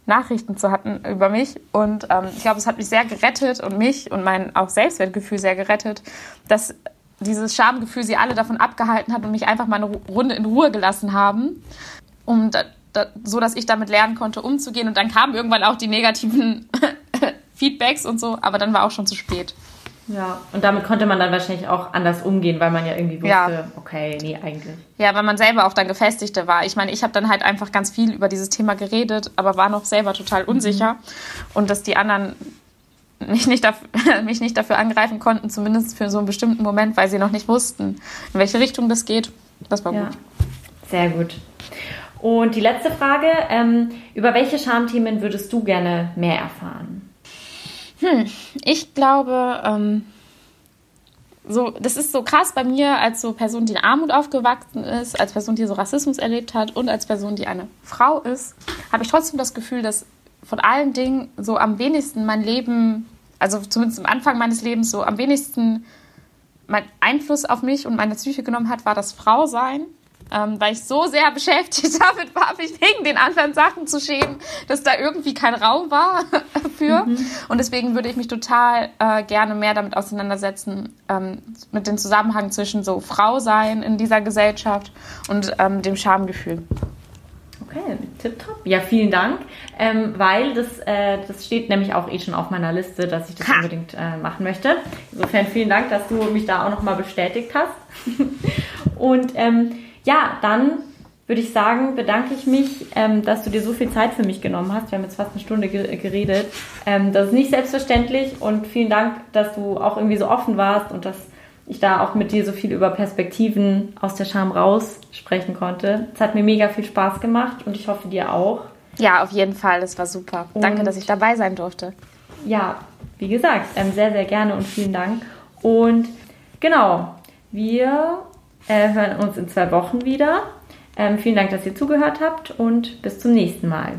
Nachrichten 0.06 0.56
zu 0.56 0.70
hatten 0.70 1.04
über 1.04 1.28
mich. 1.28 1.60
Und 1.72 2.08
ähm, 2.10 2.28
ich 2.34 2.42
glaube, 2.42 2.58
es 2.58 2.66
hat 2.66 2.78
mich 2.78 2.88
sehr 2.88 3.04
gerettet 3.04 3.60
und 3.60 3.76
mich 3.78 4.10
und 4.10 4.24
mein 4.24 4.56
auch 4.56 4.70
Selbstwertgefühl 4.70 5.38
sehr 5.38 5.54
gerettet, 5.54 6.02
dass 6.48 6.74
dieses 7.20 7.54
Schamgefühl 7.54 8.04
sie 8.04 8.16
alle 8.16 8.34
davon 8.34 8.56
abgehalten 8.56 9.12
hat 9.12 9.24
und 9.24 9.32
mich 9.32 9.46
einfach 9.46 9.66
mal 9.66 9.76
eine 9.76 9.96
Runde 10.08 10.34
in 10.34 10.44
Ruhe 10.44 10.70
gelassen 10.70 11.12
haben. 11.12 11.62
Um 12.24 12.50
da, 12.50 12.64
da, 12.92 13.06
so 13.24 13.40
dass 13.40 13.56
ich 13.56 13.66
damit 13.66 13.88
lernen 13.88 14.14
konnte, 14.14 14.40
umzugehen. 14.40 14.88
Und 14.88 14.96
dann 14.96 15.08
kamen 15.08 15.34
irgendwann 15.34 15.62
auch 15.62 15.76
die 15.76 15.88
negativen 15.88 16.68
Feedbacks 17.58 18.06
und 18.06 18.20
so, 18.20 18.38
aber 18.40 18.58
dann 18.58 18.72
war 18.72 18.84
auch 18.84 18.90
schon 18.90 19.06
zu 19.06 19.14
spät. 19.14 19.54
Ja, 20.08 20.40
und 20.52 20.64
damit 20.64 20.84
konnte 20.84 21.04
man 21.04 21.18
dann 21.18 21.30
wahrscheinlich 21.32 21.68
auch 21.68 21.92
anders 21.92 22.22
umgehen, 22.22 22.58
weil 22.60 22.70
man 22.70 22.86
ja 22.86 22.96
irgendwie 22.96 23.16
wusste, 23.16 23.28
ja. 23.28 23.68
okay, 23.76 24.16
nee, 24.22 24.38
eigentlich. 24.42 24.74
Ja, 24.96 25.14
weil 25.14 25.22
man 25.22 25.36
selber 25.36 25.66
auch 25.66 25.74
dann 25.74 25.86
gefestigter 25.86 26.46
war. 26.46 26.64
Ich 26.64 26.76
meine, 26.76 26.92
ich 26.92 27.02
habe 27.02 27.12
dann 27.12 27.28
halt 27.28 27.42
einfach 27.42 27.72
ganz 27.72 27.90
viel 27.90 28.12
über 28.12 28.28
dieses 28.28 28.48
Thema 28.48 28.74
geredet, 28.74 29.30
aber 29.36 29.56
war 29.56 29.68
noch 29.68 29.84
selber 29.84 30.14
total 30.14 30.44
mhm. 30.44 30.48
unsicher. 30.48 30.94
Mhm. 30.94 30.98
Und 31.54 31.70
dass 31.70 31.82
die 31.82 31.96
anderen 31.96 32.36
mich 33.26 33.46
nicht, 33.46 33.64
dafür, 33.64 33.88
mich 34.24 34.40
nicht 34.40 34.56
dafür 34.56 34.78
angreifen 34.78 35.18
konnten, 35.18 35.50
zumindest 35.50 35.98
für 35.98 36.08
so 36.08 36.16
einen 36.16 36.26
bestimmten 36.26 36.62
Moment, 36.62 36.96
weil 36.96 37.08
sie 37.10 37.18
noch 37.18 37.30
nicht 37.30 37.46
wussten, 37.46 38.00
in 38.32 38.40
welche 38.40 38.60
Richtung 38.60 38.88
das 38.88 39.04
geht. 39.04 39.30
Das 39.68 39.84
war 39.84 39.92
ja. 39.92 40.04
gut. 40.04 40.16
Sehr 40.88 41.10
gut. 41.10 41.34
Und 42.20 42.54
die 42.54 42.60
letzte 42.60 42.90
Frage, 42.90 43.26
ähm, 43.50 43.90
über 44.14 44.32
welche 44.32 44.58
Schamthemen 44.58 45.20
würdest 45.20 45.52
du 45.52 45.62
gerne 45.62 46.12
mehr 46.16 46.38
erfahren? 46.38 47.07
Hm, 48.00 48.26
ich 48.64 48.94
glaube, 48.94 49.62
ähm, 49.64 50.04
so, 51.48 51.70
das 51.70 51.96
ist 51.96 52.12
so 52.12 52.22
krass 52.22 52.52
bei 52.54 52.62
mir 52.62 52.98
als 52.98 53.20
so 53.20 53.32
Person, 53.32 53.64
die 53.66 53.72
in 53.72 53.78
Armut 53.78 54.10
aufgewachsen 54.10 54.84
ist, 54.84 55.18
als 55.18 55.32
Person, 55.32 55.56
die 55.56 55.66
so 55.66 55.74
Rassismus 55.74 56.18
erlebt 56.18 56.54
hat 56.54 56.76
und 56.76 56.88
als 56.88 57.06
Person, 57.06 57.36
die 57.36 57.46
eine 57.46 57.66
Frau 57.82 58.20
ist, 58.20 58.54
habe 58.92 59.02
ich 59.02 59.10
trotzdem 59.10 59.38
das 59.38 59.54
Gefühl, 59.54 59.82
dass 59.82 60.04
von 60.44 60.60
allen 60.60 60.92
Dingen 60.92 61.30
so 61.36 61.56
am 61.56 61.78
wenigsten 61.78 62.26
mein 62.26 62.42
Leben, 62.42 63.08
also 63.38 63.60
zumindest 63.60 64.00
am 64.00 64.06
Anfang 64.06 64.38
meines 64.38 64.62
Lebens, 64.62 64.90
so 64.90 65.02
am 65.02 65.18
wenigsten 65.18 65.86
mein 66.66 66.84
Einfluss 67.00 67.46
auf 67.46 67.62
mich 67.62 67.86
und 67.86 67.96
meine 67.96 68.14
Psyche 68.14 68.42
genommen 68.42 68.68
hat, 68.68 68.84
war 68.84 68.94
das 68.94 69.12
Frausein 69.12 69.86
ähm, 70.32 70.60
weil 70.60 70.72
ich 70.72 70.84
so 70.84 71.06
sehr 71.06 71.30
beschäftigt 71.34 71.98
damit 72.00 72.34
war, 72.34 72.54
mich 72.56 72.72
wegen 72.80 73.04
den 73.04 73.16
anderen 73.16 73.54
Sachen 73.54 73.86
zu 73.86 74.00
schämen, 74.00 74.36
dass 74.66 74.82
da 74.82 74.98
irgendwie 74.98 75.34
kein 75.34 75.54
Raum 75.54 75.90
war 75.90 76.24
für. 76.76 77.04
Mhm. 77.04 77.18
Und 77.48 77.58
deswegen 77.58 77.94
würde 77.94 78.08
ich 78.08 78.16
mich 78.16 78.28
total 78.28 78.90
äh, 78.98 79.22
gerne 79.22 79.54
mehr 79.54 79.74
damit 79.74 79.96
auseinandersetzen, 79.96 80.94
ähm, 81.08 81.38
mit 81.72 81.86
dem 81.86 81.98
Zusammenhang 81.98 82.50
zwischen 82.50 82.84
so 82.84 83.00
Frau 83.00 83.38
sein 83.38 83.82
in 83.82 83.96
dieser 83.96 84.20
Gesellschaft 84.20 84.92
und 85.28 85.54
ähm, 85.58 85.82
dem 85.82 85.96
Schamgefühl. 85.96 86.62
Okay, 87.60 87.98
tipptopp. 88.22 88.60
Ja, 88.64 88.80
vielen 88.80 89.10
Dank, 89.10 89.40
ähm, 89.78 90.14
weil 90.16 90.54
das, 90.54 90.78
äh, 90.86 91.18
das 91.26 91.44
steht 91.44 91.68
nämlich 91.68 91.92
auch 91.92 92.10
eh 92.10 92.18
schon 92.18 92.32
auf 92.32 92.50
meiner 92.50 92.72
Liste, 92.72 93.06
dass 93.06 93.28
ich 93.28 93.34
das 93.34 93.48
ha. 93.48 93.56
unbedingt 93.56 93.94
äh, 93.94 94.16
machen 94.16 94.44
möchte. 94.44 94.76
Insofern 95.12 95.46
vielen 95.46 95.68
Dank, 95.68 95.90
dass 95.90 96.08
du 96.08 96.14
mich 96.24 96.46
da 96.46 96.66
auch 96.66 96.70
nochmal 96.70 96.96
bestätigt 96.96 97.50
hast. 97.54 97.74
Und 98.96 99.32
ähm, 99.34 99.72
ja, 100.08 100.38
dann 100.40 100.78
würde 101.26 101.42
ich 101.42 101.52
sagen, 101.52 101.94
bedanke 101.94 102.32
ich 102.32 102.46
mich, 102.46 102.86
ähm, 102.96 103.22
dass 103.22 103.44
du 103.44 103.50
dir 103.50 103.60
so 103.60 103.74
viel 103.74 103.90
Zeit 103.90 104.14
für 104.14 104.24
mich 104.24 104.40
genommen 104.40 104.72
hast. 104.72 104.90
Wir 104.90 104.96
haben 104.96 105.04
jetzt 105.04 105.16
fast 105.16 105.32
eine 105.32 105.40
Stunde 105.40 105.68
geredet. 105.68 106.46
Ähm, 106.86 107.12
das 107.12 107.26
ist 107.26 107.32
nicht 107.34 107.50
selbstverständlich 107.50 108.40
und 108.40 108.66
vielen 108.66 108.88
Dank, 108.88 109.16
dass 109.32 109.54
du 109.54 109.76
auch 109.76 109.98
irgendwie 109.98 110.16
so 110.16 110.26
offen 110.26 110.56
warst 110.56 110.92
und 110.92 111.04
dass 111.04 111.18
ich 111.66 111.78
da 111.78 112.02
auch 112.02 112.14
mit 112.14 112.32
dir 112.32 112.46
so 112.46 112.52
viel 112.52 112.72
über 112.72 112.88
Perspektiven 112.88 113.92
aus 114.00 114.14
der 114.14 114.24
Scham 114.24 114.50
raus 114.50 114.98
sprechen 115.12 115.52
konnte. 115.52 116.08
Es 116.14 116.22
hat 116.22 116.34
mir 116.34 116.42
mega 116.42 116.70
viel 116.70 116.84
Spaß 116.84 117.20
gemacht 117.20 117.66
und 117.66 117.76
ich 117.76 117.86
hoffe 117.86 118.08
dir 118.08 118.32
auch. 118.32 118.62
Ja, 118.96 119.22
auf 119.22 119.32
jeden 119.32 119.52
Fall. 119.52 119.82
Das 119.82 119.98
war 119.98 120.06
super. 120.06 120.46
Und 120.54 120.62
Danke, 120.64 120.84
dass 120.84 120.96
ich 120.96 121.04
dabei 121.04 121.36
sein 121.36 121.54
durfte. 121.54 121.92
Ja, 122.46 122.76
wie 123.18 123.28
gesagt, 123.28 123.66
ähm, 123.76 123.92
sehr, 123.92 124.10
sehr 124.12 124.24
gerne 124.24 124.54
und 124.54 124.62
vielen 124.62 124.94
Dank. 124.94 125.20
Und 125.60 126.08
genau, 126.60 127.14
wir 127.50 128.20
äh, 128.66 128.92
hören 128.92 129.20
uns 129.20 129.36
in 129.36 129.48
zwei 129.48 129.70
Wochen 129.70 130.04
wieder. 130.04 130.42
Ähm, 130.96 131.18
vielen 131.18 131.36
Dank, 131.36 131.50
dass 131.50 131.64
ihr 131.64 131.74
zugehört 131.74 132.20
habt 132.20 132.50
und 132.58 133.00
bis 133.02 133.20
zum 133.20 133.32
nächsten 133.34 133.68
Mal. 133.68 133.94